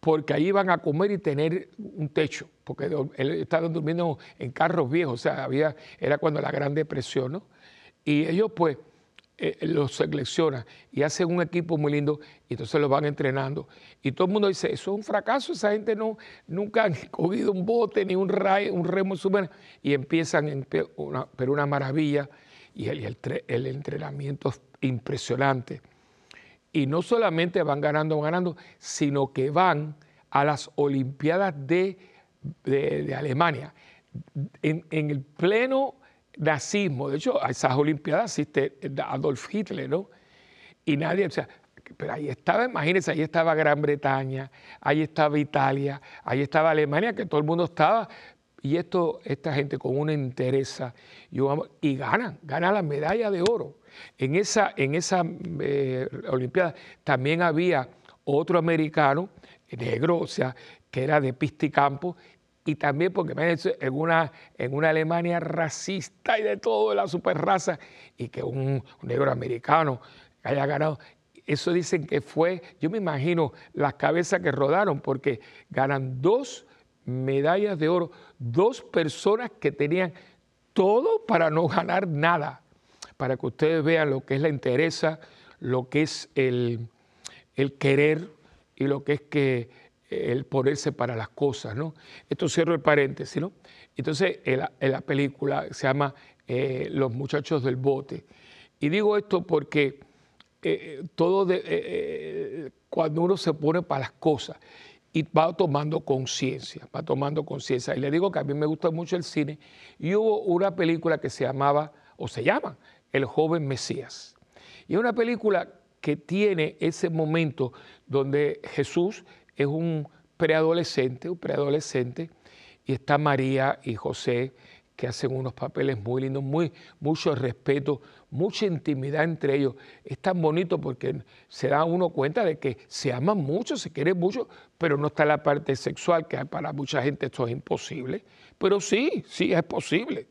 porque 0.00 0.32
ahí 0.32 0.50
van 0.50 0.70
a 0.70 0.78
comer 0.78 1.10
y 1.10 1.18
tener 1.18 1.68
un 1.78 2.08
techo, 2.08 2.48
porque 2.64 2.90
él 3.16 3.30
estaba 3.32 3.68
durmiendo 3.68 4.18
en 4.38 4.50
carros 4.50 4.90
viejos, 4.90 5.14
o 5.14 5.18
sea, 5.18 5.44
había, 5.44 5.76
era 5.98 6.16
cuando 6.16 6.40
la 6.40 6.50
Gran 6.50 6.74
Depresión, 6.74 7.32
¿no? 7.32 7.46
Y 8.02 8.26
ellos 8.26 8.50
pues 8.56 8.78
eh, 9.42 9.56
los 9.62 9.94
seleccionan 9.94 10.66
y 10.92 11.02
hacen 11.02 11.26
un 11.32 11.40
equipo 11.40 11.78
muy 11.78 11.92
lindo 11.92 12.20
y 12.46 12.54
entonces 12.54 12.78
los 12.78 12.90
van 12.90 13.06
entrenando. 13.06 13.68
Y 14.02 14.12
todo 14.12 14.26
el 14.26 14.32
mundo 14.34 14.48
dice, 14.48 14.72
eso 14.72 14.92
es 14.92 14.96
un 14.98 15.02
fracaso, 15.02 15.54
esa 15.54 15.72
gente 15.72 15.96
no, 15.96 16.18
nunca 16.46 16.84
han 16.84 16.94
cogido 17.10 17.50
un 17.52 17.64
bote 17.64 18.04
ni 18.04 18.14
un, 18.14 18.28
ray, 18.28 18.68
un 18.68 18.84
remo 18.84 19.16
submarino. 19.16 19.50
Y 19.82 19.94
empiezan, 19.94 20.66
una, 20.96 21.26
pero 21.36 21.52
una 21.52 21.64
maravilla 21.64 22.28
y 22.74 22.88
el, 22.88 23.16
el, 23.48 23.66
entrenamiento 23.66 24.50
es 24.50 24.60
impresionante. 24.80 25.80
Y 26.72 26.86
no 26.86 27.02
solamente 27.02 27.62
van 27.62 27.80
ganando, 27.80 28.20
ganando, 28.20 28.56
sino 28.78 29.32
que 29.32 29.50
van 29.50 29.96
a 30.30 30.44
las 30.44 30.70
Olimpiadas 30.76 31.54
de, 31.56 31.98
de, 32.64 33.14
Alemania. 33.14 33.74
En, 34.62 34.84
en 34.90 35.10
el 35.10 35.20
pleno 35.22 35.96
nazismo. 36.36 37.08
De 37.08 37.16
hecho, 37.16 37.42
a 37.42 37.50
esas 37.50 37.74
Olimpiadas 37.74 38.24
asiste 38.24 38.78
Adolf 39.04 39.52
Hitler, 39.52 39.88
¿no? 39.88 40.08
Y 40.84 40.96
nadie, 40.96 41.28
pero 41.96 42.12
ahí 42.12 42.28
estaba, 42.28 42.64
imagínense, 42.64 43.10
ahí 43.10 43.22
estaba 43.22 43.54
Gran 43.54 43.80
Bretaña, 43.82 44.50
ahí 44.80 45.02
estaba 45.02 45.38
Italia, 45.38 46.00
ahí 46.24 46.40
estaba 46.40 46.70
Alemania, 46.70 47.14
que 47.14 47.26
todo 47.26 47.40
el 47.40 47.46
mundo 47.46 47.64
estaba. 47.64 48.08
Y 48.62 48.76
esto, 48.76 49.20
esta 49.24 49.52
gente 49.52 49.78
con 49.78 49.96
una 49.96 50.12
interés 50.12 50.82
y, 51.30 51.40
y 51.80 51.96
ganan, 51.96 52.38
ganan 52.42 52.74
la 52.74 52.82
medalla 52.82 53.30
de 53.30 53.42
oro. 53.42 53.79
En 54.18 54.36
esa, 54.36 54.72
en 54.76 54.94
esa 54.94 55.22
eh, 55.60 56.08
Olimpiada 56.28 56.74
también 57.04 57.42
había 57.42 57.88
otro 58.24 58.58
americano, 58.58 59.28
negro, 59.70 60.18
o 60.18 60.26
sea, 60.26 60.54
que 60.90 61.04
era 61.04 61.20
de 61.20 61.32
pista 61.32 61.66
y 61.66 61.70
campo, 61.70 62.16
y 62.64 62.74
también 62.76 63.12
porque 63.12 63.34
en 63.80 63.94
una, 63.94 64.32
en 64.56 64.74
una 64.74 64.90
Alemania 64.90 65.40
racista 65.40 66.38
y 66.38 66.42
de 66.42 66.56
todo, 66.56 66.90
de 66.90 66.96
la 66.96 67.08
superraza, 67.08 67.78
y 68.16 68.28
que 68.28 68.42
un, 68.42 68.82
negro 69.02 69.30
americano 69.30 70.00
haya 70.42 70.66
ganado. 70.66 70.98
Eso 71.46 71.72
dicen 71.72 72.06
que 72.06 72.20
fue, 72.20 72.62
yo 72.80 72.90
me 72.90 72.98
imagino 72.98 73.52
las 73.72 73.94
cabezas 73.94 74.40
que 74.40 74.52
rodaron, 74.52 75.00
porque 75.00 75.40
ganan 75.70 76.20
dos 76.20 76.66
medallas 77.04 77.78
de 77.78 77.88
oro, 77.88 78.10
dos 78.38 78.82
personas 78.82 79.50
que 79.58 79.72
tenían 79.72 80.12
todo 80.72 81.26
para 81.26 81.50
no 81.50 81.66
ganar 81.66 82.06
nada, 82.06 82.62
para 83.20 83.36
que 83.36 83.46
ustedes 83.48 83.84
vean 83.84 84.08
lo 84.08 84.22
que 84.22 84.36
es 84.36 84.40
la 84.40 84.48
interesa, 84.48 85.20
lo 85.58 85.90
que 85.90 86.00
es 86.00 86.30
el, 86.36 86.88
el 87.54 87.74
querer 87.74 88.30
y 88.76 88.84
lo 88.84 89.04
que 89.04 89.12
es 89.12 89.20
que 89.20 89.68
el 90.08 90.46
ponerse 90.46 90.90
para 90.90 91.14
las 91.14 91.28
cosas, 91.28 91.76
¿no? 91.76 91.92
Esto 92.30 92.48
cierro 92.48 92.72
el 92.72 92.80
paréntesis, 92.80 93.38
¿no? 93.38 93.52
Entonces, 93.94 94.38
en 94.44 94.60
la, 94.90 95.00
película 95.02 95.66
se 95.70 95.86
llama 95.86 96.14
eh, 96.48 96.88
Los 96.90 97.12
muchachos 97.12 97.62
del 97.62 97.76
bote. 97.76 98.24
Y 98.80 98.88
digo 98.88 99.18
esto 99.18 99.42
porque 99.42 100.00
eh, 100.62 101.02
todo 101.14 101.46
eh, 101.50 102.70
cuando 102.88 103.20
uno 103.20 103.36
se 103.36 103.52
pone 103.52 103.82
para 103.82 104.00
las 104.00 104.12
cosas 104.12 104.56
y 105.12 105.24
va 105.24 105.54
tomando 105.54 106.00
conciencia, 106.00 106.88
va 106.96 107.02
tomando 107.02 107.44
conciencia. 107.44 107.94
Y 107.94 108.00
le 108.00 108.10
digo 108.10 108.32
que 108.32 108.38
a 108.38 108.44
mí 108.44 108.54
me 108.54 108.64
gusta 108.64 108.90
mucho 108.90 109.14
el 109.14 109.24
cine 109.24 109.58
y 109.98 110.14
hubo 110.14 110.40
una 110.40 110.74
película 110.74 111.18
que 111.18 111.28
se 111.28 111.44
llamaba, 111.44 111.92
o 112.16 112.26
se 112.26 112.42
llama, 112.42 112.78
El 113.12 113.24
joven 113.24 113.66
Mesías. 113.66 114.36
Y 114.88 114.94
es 114.94 115.00
una 115.00 115.12
película 115.12 115.68
que 116.00 116.16
tiene 116.16 116.76
ese 116.80 117.10
momento 117.10 117.72
donde 118.06 118.60
Jesús 118.64 119.24
es 119.56 119.66
un 119.66 120.08
preadolescente, 120.36 121.28
un 121.28 121.38
preadolescente, 121.38 122.30
y 122.86 122.92
está 122.92 123.18
María 123.18 123.78
y 123.84 123.94
José 123.94 124.52
que 124.96 125.06
hacen 125.06 125.34
unos 125.34 125.54
papeles 125.54 125.98
muy 125.98 126.20
lindos, 126.20 126.42
muy, 126.42 126.72
mucho 127.00 127.34
respeto, 127.34 128.02
mucha 128.30 128.66
intimidad 128.66 129.24
entre 129.24 129.56
ellos. 129.56 129.74
Es 130.04 130.18
tan 130.18 130.42
bonito 130.42 130.78
porque 130.78 131.22
se 131.48 131.68
da 131.68 131.84
uno 131.84 132.10
cuenta 132.10 132.44
de 132.44 132.58
que 132.58 132.76
se 132.86 133.10
aman 133.10 133.38
mucho, 133.38 133.78
se 133.78 133.90
quieren 133.90 134.18
mucho, 134.18 134.46
pero 134.76 134.98
no 134.98 135.06
está 135.06 135.24
la 135.24 135.42
parte 135.42 135.74
sexual, 135.74 136.28
que 136.28 136.44
para 136.44 136.74
mucha 136.74 137.02
gente 137.02 137.26
esto 137.26 137.46
es 137.46 137.52
imposible. 137.52 138.22
Pero 138.58 138.78
sí, 138.78 139.24
sí 139.26 139.54
es 139.54 139.62
posible. 139.62 140.26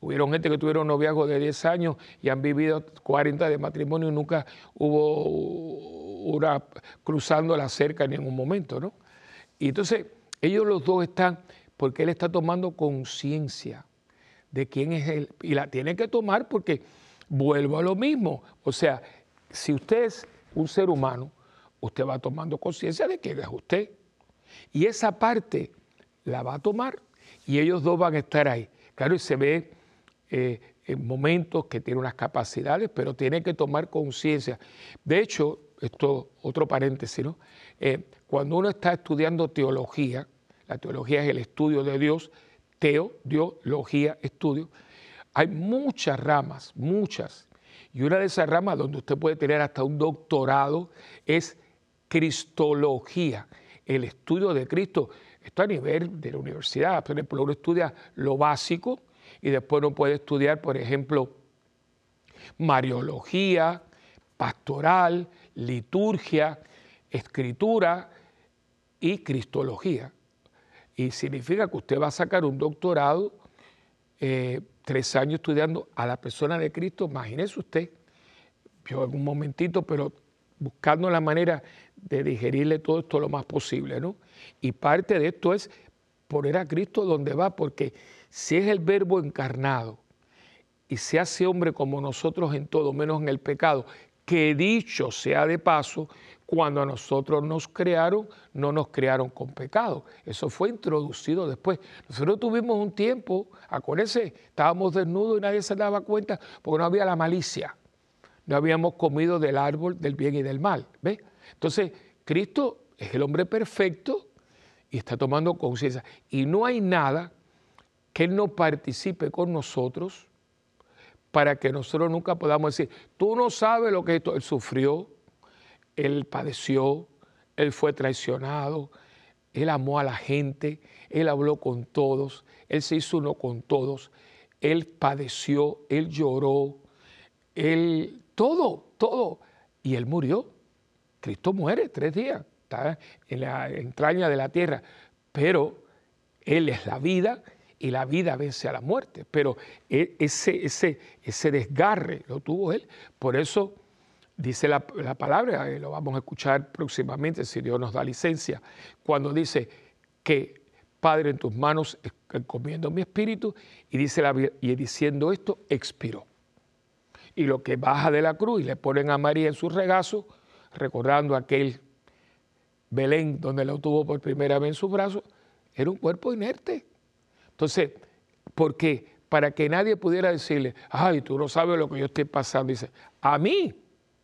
Hubieron 0.00 0.32
gente 0.32 0.48
que 0.48 0.56
tuvieron 0.56 0.86
noviazgo 0.86 1.26
de 1.26 1.38
10 1.38 1.64
años 1.66 1.96
y 2.22 2.30
han 2.30 2.40
vivido 2.40 2.84
40 3.02 3.48
de 3.48 3.58
matrimonio 3.58 4.08
y 4.08 4.12
nunca 4.12 4.46
hubo 4.74 5.24
una 6.24 6.64
cruzando 7.04 7.56
la 7.56 7.68
cerca 7.68 8.04
en 8.04 8.12
ningún 8.12 8.34
momento, 8.34 8.80
¿no? 8.80 8.94
Y 9.58 9.68
entonces 9.68 10.06
ellos 10.40 10.66
los 10.66 10.84
dos 10.84 11.02
están, 11.02 11.38
porque 11.76 12.04
él 12.04 12.08
está 12.08 12.30
tomando 12.30 12.70
conciencia 12.70 13.84
de 14.50 14.66
quién 14.66 14.92
es 14.92 15.08
él, 15.08 15.28
y 15.42 15.54
la 15.54 15.66
tiene 15.68 15.94
que 15.96 16.08
tomar 16.08 16.48
porque 16.48 16.82
vuelvo 17.28 17.78
a 17.78 17.82
lo 17.82 17.94
mismo, 17.94 18.42
o 18.64 18.72
sea, 18.72 19.02
si 19.50 19.72
usted 19.72 20.04
es 20.04 20.26
un 20.54 20.66
ser 20.66 20.88
humano, 20.88 21.30
usted 21.80 22.04
va 22.04 22.18
tomando 22.18 22.58
conciencia 22.58 23.06
de 23.06 23.18
quién 23.18 23.38
es 23.38 23.48
usted, 23.48 23.90
y 24.72 24.86
esa 24.86 25.18
parte 25.18 25.70
la 26.24 26.42
va 26.42 26.54
a 26.54 26.58
tomar 26.58 27.00
y 27.46 27.58
ellos 27.58 27.82
dos 27.82 27.98
van 27.98 28.14
a 28.14 28.18
estar 28.18 28.48
ahí. 28.48 28.68
Claro, 28.94 29.14
y 29.14 29.18
se 29.18 29.36
ve 29.36 29.70
eh, 30.30 30.60
en 30.84 31.06
momentos, 31.06 31.66
que 31.66 31.80
tiene 31.80 32.00
unas 32.00 32.14
capacidades, 32.14 32.88
pero 32.92 33.14
tiene 33.14 33.42
que 33.42 33.54
tomar 33.54 33.90
conciencia. 33.90 34.58
De 35.04 35.20
hecho, 35.20 35.60
esto 35.80 36.30
otro 36.42 36.66
paréntesis, 36.66 37.24
¿no? 37.24 37.38
Eh, 37.78 38.10
cuando 38.26 38.56
uno 38.56 38.68
está 38.68 38.92
estudiando 38.92 39.48
teología, 39.48 40.28
la 40.68 40.78
teología 40.78 41.22
es 41.22 41.28
el 41.30 41.38
estudio 41.38 41.82
de 41.82 41.98
Dios, 41.98 42.30
teo, 42.78 43.16
Dios, 43.24 43.54
estudio, 44.22 44.70
hay 45.34 45.48
muchas 45.48 46.18
ramas, 46.18 46.72
muchas. 46.76 47.48
Y 47.92 48.02
una 48.02 48.18
de 48.18 48.26
esas 48.26 48.48
ramas 48.48 48.78
donde 48.78 48.98
usted 48.98 49.16
puede 49.16 49.36
tener 49.36 49.60
hasta 49.60 49.82
un 49.82 49.98
doctorado 49.98 50.90
es 51.26 51.58
Cristología, 52.08 53.48
el 53.84 54.04
estudio 54.04 54.54
de 54.54 54.66
Cristo. 54.66 55.10
Esto 55.42 55.62
a 55.62 55.66
nivel 55.66 56.20
de 56.20 56.32
la 56.32 56.38
universidad, 56.38 57.02
por 57.04 57.16
ejemplo, 57.16 57.42
uno 57.42 57.52
estudia 57.52 57.92
lo 58.14 58.36
básico 58.36 59.00
y 59.42 59.50
después 59.50 59.80
uno 59.80 59.94
puede 59.94 60.14
estudiar, 60.14 60.60
por 60.60 60.76
ejemplo, 60.76 61.30
Mariología, 62.58 63.82
pastoral, 64.36 65.28
liturgia, 65.54 66.58
escritura 67.10 68.10
y 68.98 69.18
cristología. 69.18 70.12
Y 70.96 71.10
significa 71.10 71.68
que 71.68 71.76
usted 71.76 72.00
va 72.00 72.08
a 72.08 72.10
sacar 72.10 72.44
un 72.44 72.58
doctorado, 72.58 73.32
eh, 74.18 74.60
tres 74.84 75.14
años 75.16 75.34
estudiando 75.34 75.88
a 75.94 76.06
la 76.06 76.16
persona 76.16 76.58
de 76.58 76.72
Cristo, 76.72 77.06
imagínese 77.06 77.60
usted, 77.60 77.90
yo 78.86 79.04
en 79.04 79.14
un 79.14 79.24
momentito, 79.24 79.82
pero 79.82 80.12
buscando 80.58 81.08
la 81.10 81.20
manera 81.20 81.62
de 81.96 82.22
digerirle 82.22 82.78
todo 82.78 83.00
esto 83.00 83.20
lo 83.20 83.28
más 83.28 83.44
posible, 83.44 84.00
¿no? 84.00 84.16
Y 84.60 84.72
parte 84.72 85.18
de 85.18 85.28
esto 85.28 85.54
es 85.54 85.70
poner 86.28 86.56
a 86.56 86.66
Cristo 86.66 87.04
donde 87.04 87.34
va, 87.34 87.54
porque 87.56 87.92
si 88.30 88.56
es 88.56 88.66
el 88.68 88.78
verbo 88.78 89.20
encarnado 89.20 89.98
y 90.88 90.96
se 90.96 91.20
hace 91.20 91.46
hombre 91.46 91.72
como 91.72 92.00
nosotros 92.00 92.54
en 92.54 92.66
todo, 92.66 92.92
menos 92.92 93.20
en 93.20 93.28
el 93.28 93.40
pecado, 93.40 93.84
que 94.24 94.54
dicho 94.54 95.10
sea 95.10 95.46
de 95.46 95.58
paso, 95.58 96.08
cuando 96.46 96.82
a 96.82 96.86
nosotros 96.86 97.44
nos 97.44 97.68
crearon, 97.68 98.28
no 98.54 98.72
nos 98.72 98.88
crearon 98.88 99.30
con 99.30 99.52
pecado. 99.52 100.04
Eso 100.24 100.48
fue 100.48 100.68
introducido 100.68 101.48
después. 101.48 101.78
Nosotros 102.08 102.40
tuvimos 102.40 102.76
un 102.76 102.92
tiempo, 102.92 103.48
acuérdense, 103.68 104.34
estábamos 104.46 104.94
desnudos 104.94 105.38
y 105.38 105.40
nadie 105.40 105.62
se 105.62 105.76
daba 105.76 106.00
cuenta 106.00 106.40
porque 106.62 106.78
no 106.78 106.84
había 106.84 107.04
la 107.04 107.14
malicia. 107.14 107.76
No 108.46 108.56
habíamos 108.56 108.94
comido 108.94 109.38
del 109.38 109.56
árbol 109.56 110.00
del 110.00 110.16
bien 110.16 110.34
y 110.34 110.42
del 110.42 110.58
mal. 110.58 110.86
¿Ve? 111.02 111.20
Entonces, 111.52 111.92
Cristo 112.24 112.78
es 112.98 113.14
el 113.14 113.22
hombre 113.22 113.46
perfecto 113.46 114.26
y 114.90 114.98
está 114.98 115.16
tomando 115.16 115.54
conciencia. 115.54 116.02
Y 116.28 116.46
no 116.46 116.66
hay 116.66 116.80
nada 116.80 117.32
que 118.12 118.24
Él 118.24 118.34
no 118.34 118.48
participe 118.48 119.30
con 119.30 119.52
nosotros 119.52 120.26
para 121.30 121.56
que 121.56 121.70
nosotros 121.70 122.10
nunca 122.10 122.34
podamos 122.34 122.76
decir, 122.76 122.92
tú 123.16 123.36
no 123.36 123.50
sabes 123.50 123.92
lo 123.92 124.04
que 124.04 124.16
esto, 124.16 124.34
él 124.34 124.42
sufrió, 124.42 125.08
él 125.94 126.24
padeció, 126.24 127.06
él 127.56 127.72
fue 127.72 127.92
traicionado, 127.92 128.90
él 129.52 129.68
amó 129.68 129.98
a 129.98 130.04
la 130.04 130.14
gente, 130.14 130.80
él 131.08 131.28
habló 131.28 131.56
con 131.56 131.84
todos, 131.84 132.44
él 132.68 132.82
se 132.82 132.96
hizo 132.96 133.18
uno 133.18 133.34
con 133.34 133.62
todos, 133.62 134.10
él 134.60 134.86
padeció, 134.86 135.80
él 135.88 136.08
lloró, 136.08 136.78
él, 137.54 138.22
todo, 138.34 138.92
todo, 138.98 139.40
y 139.82 139.94
él 139.94 140.06
murió. 140.06 140.52
Cristo 141.20 141.52
muere 141.52 141.88
tres 141.90 142.12
días, 142.14 142.44
está 142.62 142.98
en 143.28 143.40
la 143.40 143.68
entraña 143.68 144.28
de 144.28 144.36
la 144.36 144.48
tierra, 144.48 144.82
pero 145.32 145.84
él 146.40 146.68
es 146.68 146.86
la 146.86 146.98
vida 146.98 147.42
y 147.80 147.90
la 147.90 148.04
vida 148.04 148.36
vence 148.36 148.68
a 148.68 148.72
la 148.72 148.80
muerte. 148.80 149.24
Pero 149.28 149.56
e, 149.88 150.14
ese, 150.20 150.64
ese, 150.64 151.00
ese 151.22 151.50
desgarre 151.50 152.22
lo 152.28 152.40
tuvo 152.40 152.72
él. 152.72 152.86
Por 153.18 153.34
eso 153.34 153.74
dice 154.36 154.68
la, 154.68 154.80
palabra, 154.80 155.70
y 155.70 155.78
lo 155.80 155.90
vamos 155.90 156.14
a 156.14 156.18
escuchar 156.18 156.70
próximamente 156.70 157.44
si 157.44 157.60
Dios 157.60 157.80
nos 157.80 157.92
da 157.92 158.04
licencia, 158.04 158.62
cuando 159.02 159.32
dice 159.32 159.68
que 160.22 160.60
Padre 161.00 161.30
en 161.30 161.38
tus 161.38 161.54
manos 161.54 161.98
encomiendo 162.30 162.90
mi 162.90 163.00
espíritu 163.00 163.54
y 163.88 163.96
dice 163.96 164.20
la, 164.20 164.34
y 164.60 164.74
diciendo 164.74 165.32
esto 165.32 165.60
expiró. 165.70 166.26
Y 167.34 167.44
lo 167.44 167.62
que 167.62 167.76
baja 167.76 168.10
de 168.10 168.20
la 168.20 168.34
cruz 168.34 168.60
y 168.60 168.64
le 168.64 168.76
ponen 168.76 169.10
a 169.10 169.16
María 169.16 169.48
en 169.48 169.54
su 169.54 169.70
regazo, 169.70 170.28
recordando 170.74 171.34
aquel 171.34 171.80
Belén 172.90 173.40
donde 173.40 173.64
lo 173.64 173.78
tuvo 173.78 174.04
por 174.04 174.20
primera 174.20 174.58
vez 174.58 174.68
en 174.68 174.74
sus 174.74 174.90
brazos, 174.90 175.22
era 175.74 175.90
un 175.90 175.96
cuerpo 175.96 176.34
inerte 176.34 176.89
entonces, 177.60 177.90
¿por 178.54 178.74
qué? 178.74 179.04
Para 179.28 179.50
que 179.50 179.68
nadie 179.68 179.94
pudiera 179.94 180.32
decirle, 180.32 180.74
ay, 180.88 181.20
tú 181.20 181.36
no 181.36 181.46
sabes 181.46 181.78
lo 181.78 181.90
que 181.90 181.98
yo 181.98 182.06
estoy 182.06 182.24
pasando. 182.24 182.70
Dice, 182.70 182.90
a 183.20 183.36
mí, 183.36 183.74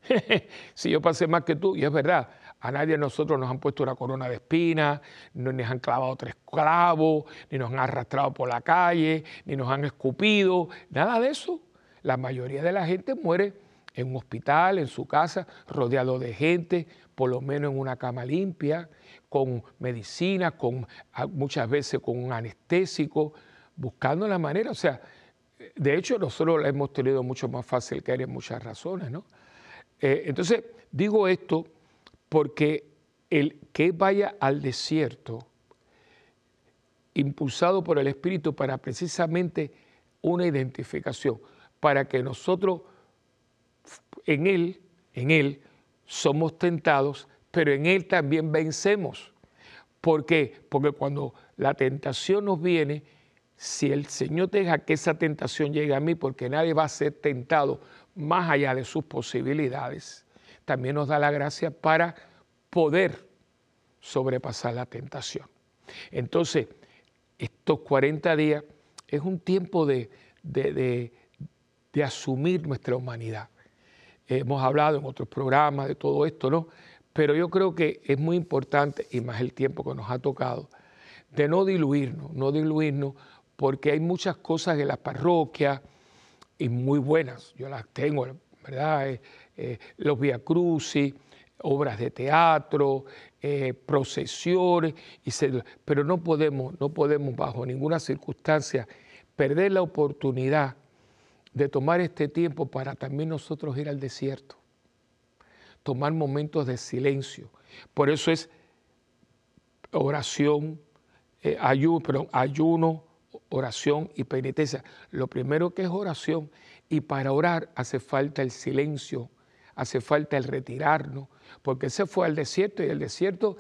si 0.75 0.89
yo 0.89 1.03
pasé 1.03 1.27
más 1.27 1.45
que 1.45 1.55
tú, 1.55 1.77
y 1.77 1.85
es 1.85 1.93
verdad, 1.93 2.31
a 2.59 2.73
nadie 2.73 2.93
de 2.93 2.99
nosotros 2.99 3.39
nos 3.39 3.51
han 3.51 3.59
puesto 3.59 3.83
una 3.83 3.95
corona 3.95 4.27
de 4.27 4.37
espinas, 4.37 5.03
ni 5.35 5.53
nos 5.53 5.71
han 5.71 5.81
clavado 5.81 6.17
tres 6.17 6.35
clavos, 6.51 7.25
ni 7.51 7.59
nos 7.59 7.71
han 7.73 7.79
arrastrado 7.79 8.33
por 8.33 8.49
la 8.49 8.63
calle, 8.63 9.23
ni 9.45 9.55
nos 9.55 9.69
han 9.69 9.85
escupido, 9.85 10.71
nada 10.89 11.21
de 11.21 11.29
eso. 11.29 11.61
La 12.01 12.17
mayoría 12.17 12.63
de 12.63 12.73
la 12.73 12.87
gente 12.87 13.15
muere 13.15 13.53
en 13.93 14.09
un 14.09 14.17
hospital, 14.17 14.79
en 14.79 14.87
su 14.87 15.07
casa, 15.07 15.47
rodeado 15.69 16.19
de 16.19 16.33
gente, 16.33 16.89
por 17.15 17.29
lo 17.29 17.43
menos 17.43 17.73
en 17.73 17.79
una 17.79 17.97
cama 17.97 18.25
limpia, 18.25 18.89
con 19.37 19.63
medicina, 19.81 20.53
con, 20.53 20.87
muchas 21.33 21.69
veces 21.69 22.01
con 22.01 22.17
un 22.25 22.33
anestésico, 22.33 23.35
buscando 23.77 24.27
la 24.27 24.39
manera. 24.39 24.71
O 24.71 24.75
sea, 24.75 24.99
de 25.75 25.95
hecho, 25.95 26.19
nosotros 26.19 26.63
la 26.63 26.69
hemos 26.69 26.91
tenido 26.95 27.23
mucho 27.23 27.47
más 27.47 27.67
fácil 27.67 28.03
que 28.03 28.15
en 28.15 28.31
muchas 28.31 28.65
razones, 28.65 29.11
¿no? 29.11 29.27
Eh, 30.01 30.25
entonces, 30.25 30.65
digo 30.91 31.29
esto 31.29 31.67
porque 32.31 32.89
el 33.29 33.59
que 33.75 33.93
vaya 33.93 34.37
al 34.41 34.63
desierto, 34.63 35.47
impulsado 37.13 37.85
por 37.85 37.99
el 37.99 38.07
Espíritu 38.07 38.55
para 38.55 38.79
precisamente 38.79 39.71
una 40.23 40.47
identificación, 40.47 41.41
para 41.79 42.09
que 42.09 42.23
nosotros 42.23 42.81
en 44.25 44.47
Él, 44.47 44.81
en 45.13 45.31
Él, 45.31 45.61
somos 46.07 46.59
tentados, 46.59 47.29
pero 47.57 47.73
en 47.73 47.87
Él 47.87 48.05
también 48.05 48.53
vencemos. 48.53 49.33
¿Por 50.03 50.27
qué? 50.27 50.61
Porque 50.69 50.93
cuando 50.93 51.33
la 51.57 51.73
tentación 51.73 52.45
nos 52.45 52.61
viene, 52.61 53.03
si 53.57 53.91
el 53.91 54.05
Señor 54.09 54.51
deja 54.51 54.81
que 54.81 54.93
esa 54.93 55.15
tentación 55.15 55.73
llegue 55.73 55.95
a 55.95 56.01
mí, 56.01 56.15
porque 56.15 56.51
nadie 56.51 56.75
va 56.75 56.85
a 56.85 56.89
ser 56.91 57.13
tentado 57.13 57.81
más 58.15 58.51
allá 58.51 58.75
de 58.75 58.85
sus 58.85 59.05
posibilidades, 59.05 60.27
también 60.67 60.97
nos 60.97 61.09
da 61.09 61.19
la 61.19 61.31
gracia 61.31 61.71
para 61.71 62.15
poder 62.69 63.27
sobrepasar 64.01 64.75
la 64.75 64.85
tentación. 64.85 65.49
Entonces, 66.11 66.69
estos 67.39 67.79
40 67.79 68.37
días 68.37 68.65
es 69.09 69.23
un 69.23 69.39
tiempo 69.39 69.87
de, 69.87 70.11
de, 70.43 71.11
de 71.91 72.05
asumir 72.05 72.67
nuestra 72.67 72.97
humanidad 72.97 73.49
hemos 74.29 74.63
hablado 74.63 74.99
en 74.99 75.05
otros 75.05 75.29
programas 75.29 75.89
de 75.89 75.95
todo 75.95 76.27
esto, 76.27 76.51
¿no? 76.51 76.69
Pero 77.17 77.35
yo 77.35 77.49
creo 77.49 77.75
que 77.75 78.03
es 78.05 78.19
muy 78.19 78.37
importante, 78.37 79.07
y 79.11 79.23
más 79.23 79.41
el 79.41 79.55
tiempo 79.55 79.83
que 79.83 79.95
nos 79.95 80.11
ha 80.11 80.19
tocado, 80.19 80.69
de 81.35 81.49
no 81.49 81.65
diluirnos, 81.65 82.33
no 82.35 82.53
diluirnos, 82.53 83.15
porque 83.57 83.91
hay 83.91 84.01
muchas 84.01 84.37
cosas 84.37 84.79
en 84.79 84.89
la 84.89 84.99
parroquia 84.99 85.83
y 86.59 86.69
muy 86.69 86.99
buenas, 86.99 87.55
yo 87.57 87.71
las 87.71 87.87
tengo, 87.89 88.27
¿verdad? 88.63 89.09
Eh, 89.09 89.21
eh, 89.57 89.79
los 89.97 90.21
Via 90.21 90.39
Crucis, 90.39 91.15
obras 91.63 91.99
de 91.99 92.11
teatro, 92.11 93.07
eh, 93.41 93.73
procesiones, 93.73 94.95
pero 95.87 96.05
no 96.05 96.19
podemos, 96.19 96.79
no 96.79 96.91
podemos 96.91 97.35
bajo 97.35 97.65
ninguna 97.65 97.99
circunstancia 97.99 98.87
perder 99.35 99.73
la 99.73 99.81
oportunidad 99.81 100.77
de 101.55 101.69
tomar 101.71 102.03
este 102.03 102.29
tiempo 102.29 102.67
para 102.67 102.95
también 102.95 103.31
nosotros 103.31 103.79
ir 103.79 103.89
al 103.89 104.01
desierto, 104.01 104.57
tomar 105.87 106.13
momentos 106.13 106.67
de 106.67 106.77
silencio. 106.79 107.49
Por 107.95 108.11
eso 108.11 108.33
es 108.33 108.51
oración, 109.93 110.81
eh, 111.45 111.57
ayuno, 111.61 112.27
ayuno, 112.33 113.05
oración 113.51 114.11
y 114.17 114.25
penitencia. 114.25 114.83
Lo 115.13 115.29
primero 115.29 115.71
que 115.71 115.83
es 115.83 115.89
oración 115.89 116.51
y 116.89 117.03
para 117.03 117.31
orar 117.31 117.71
hace 117.77 118.01
falta 118.01 118.43
el 118.43 118.51
silencio, 118.51 119.31
hace 119.77 120.01
falta 120.01 120.37
el 120.37 120.43
retirarnos, 120.43 121.29
porque 121.63 121.89
se 121.89 122.05
fue 122.05 122.27
al 122.27 122.35
desierto 122.35 122.83
y 122.83 122.87
el 122.87 122.99
desierto 122.99 123.57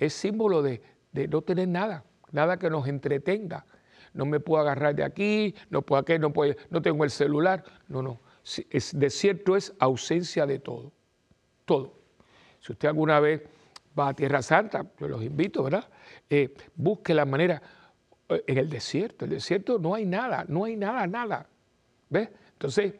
es 0.00 0.12
símbolo 0.14 0.62
de, 0.62 0.82
no 1.30 1.42
tener 1.42 1.68
nada, 1.68 2.04
nada 2.32 2.56
que 2.58 2.70
nos 2.70 2.88
entretenga, 2.88 3.66
no 4.14 4.26
me 4.26 4.40
puedo 4.40 4.62
agarrar 4.62 4.96
de 4.96 5.04
aquí, 5.04 5.54
no 5.70 5.82
puedo 5.82 6.00
aquí, 6.00 6.18
no, 6.18 6.32
puedo, 6.32 6.56
no 6.70 6.82
tengo 6.82 7.04
el 7.04 7.10
celular. 7.10 7.62
No, 7.86 8.02
no. 8.02 8.20
Es, 8.70 8.98
desierto 8.98 9.54
es 9.54 9.74
ausencia 9.78 10.44
de 10.44 10.58
todo. 10.58 10.92
Todo. 11.68 11.92
Si 12.60 12.72
usted 12.72 12.88
alguna 12.88 13.20
vez 13.20 13.42
va 13.96 14.08
a 14.08 14.14
Tierra 14.14 14.40
Santa, 14.40 14.86
yo 14.98 15.06
los 15.06 15.22
invito, 15.22 15.62
¿verdad? 15.62 15.86
Eh, 16.30 16.54
busque 16.74 17.12
la 17.12 17.26
manera 17.26 17.60
eh, 18.26 18.42
en 18.46 18.56
el 18.56 18.70
desierto. 18.70 19.26
En 19.26 19.32
el 19.32 19.36
desierto 19.36 19.78
no 19.78 19.94
hay 19.94 20.06
nada, 20.06 20.46
no 20.48 20.64
hay 20.64 20.76
nada, 20.76 21.06
nada. 21.06 21.46
¿Ves? 22.08 22.30
Entonces, 22.54 22.94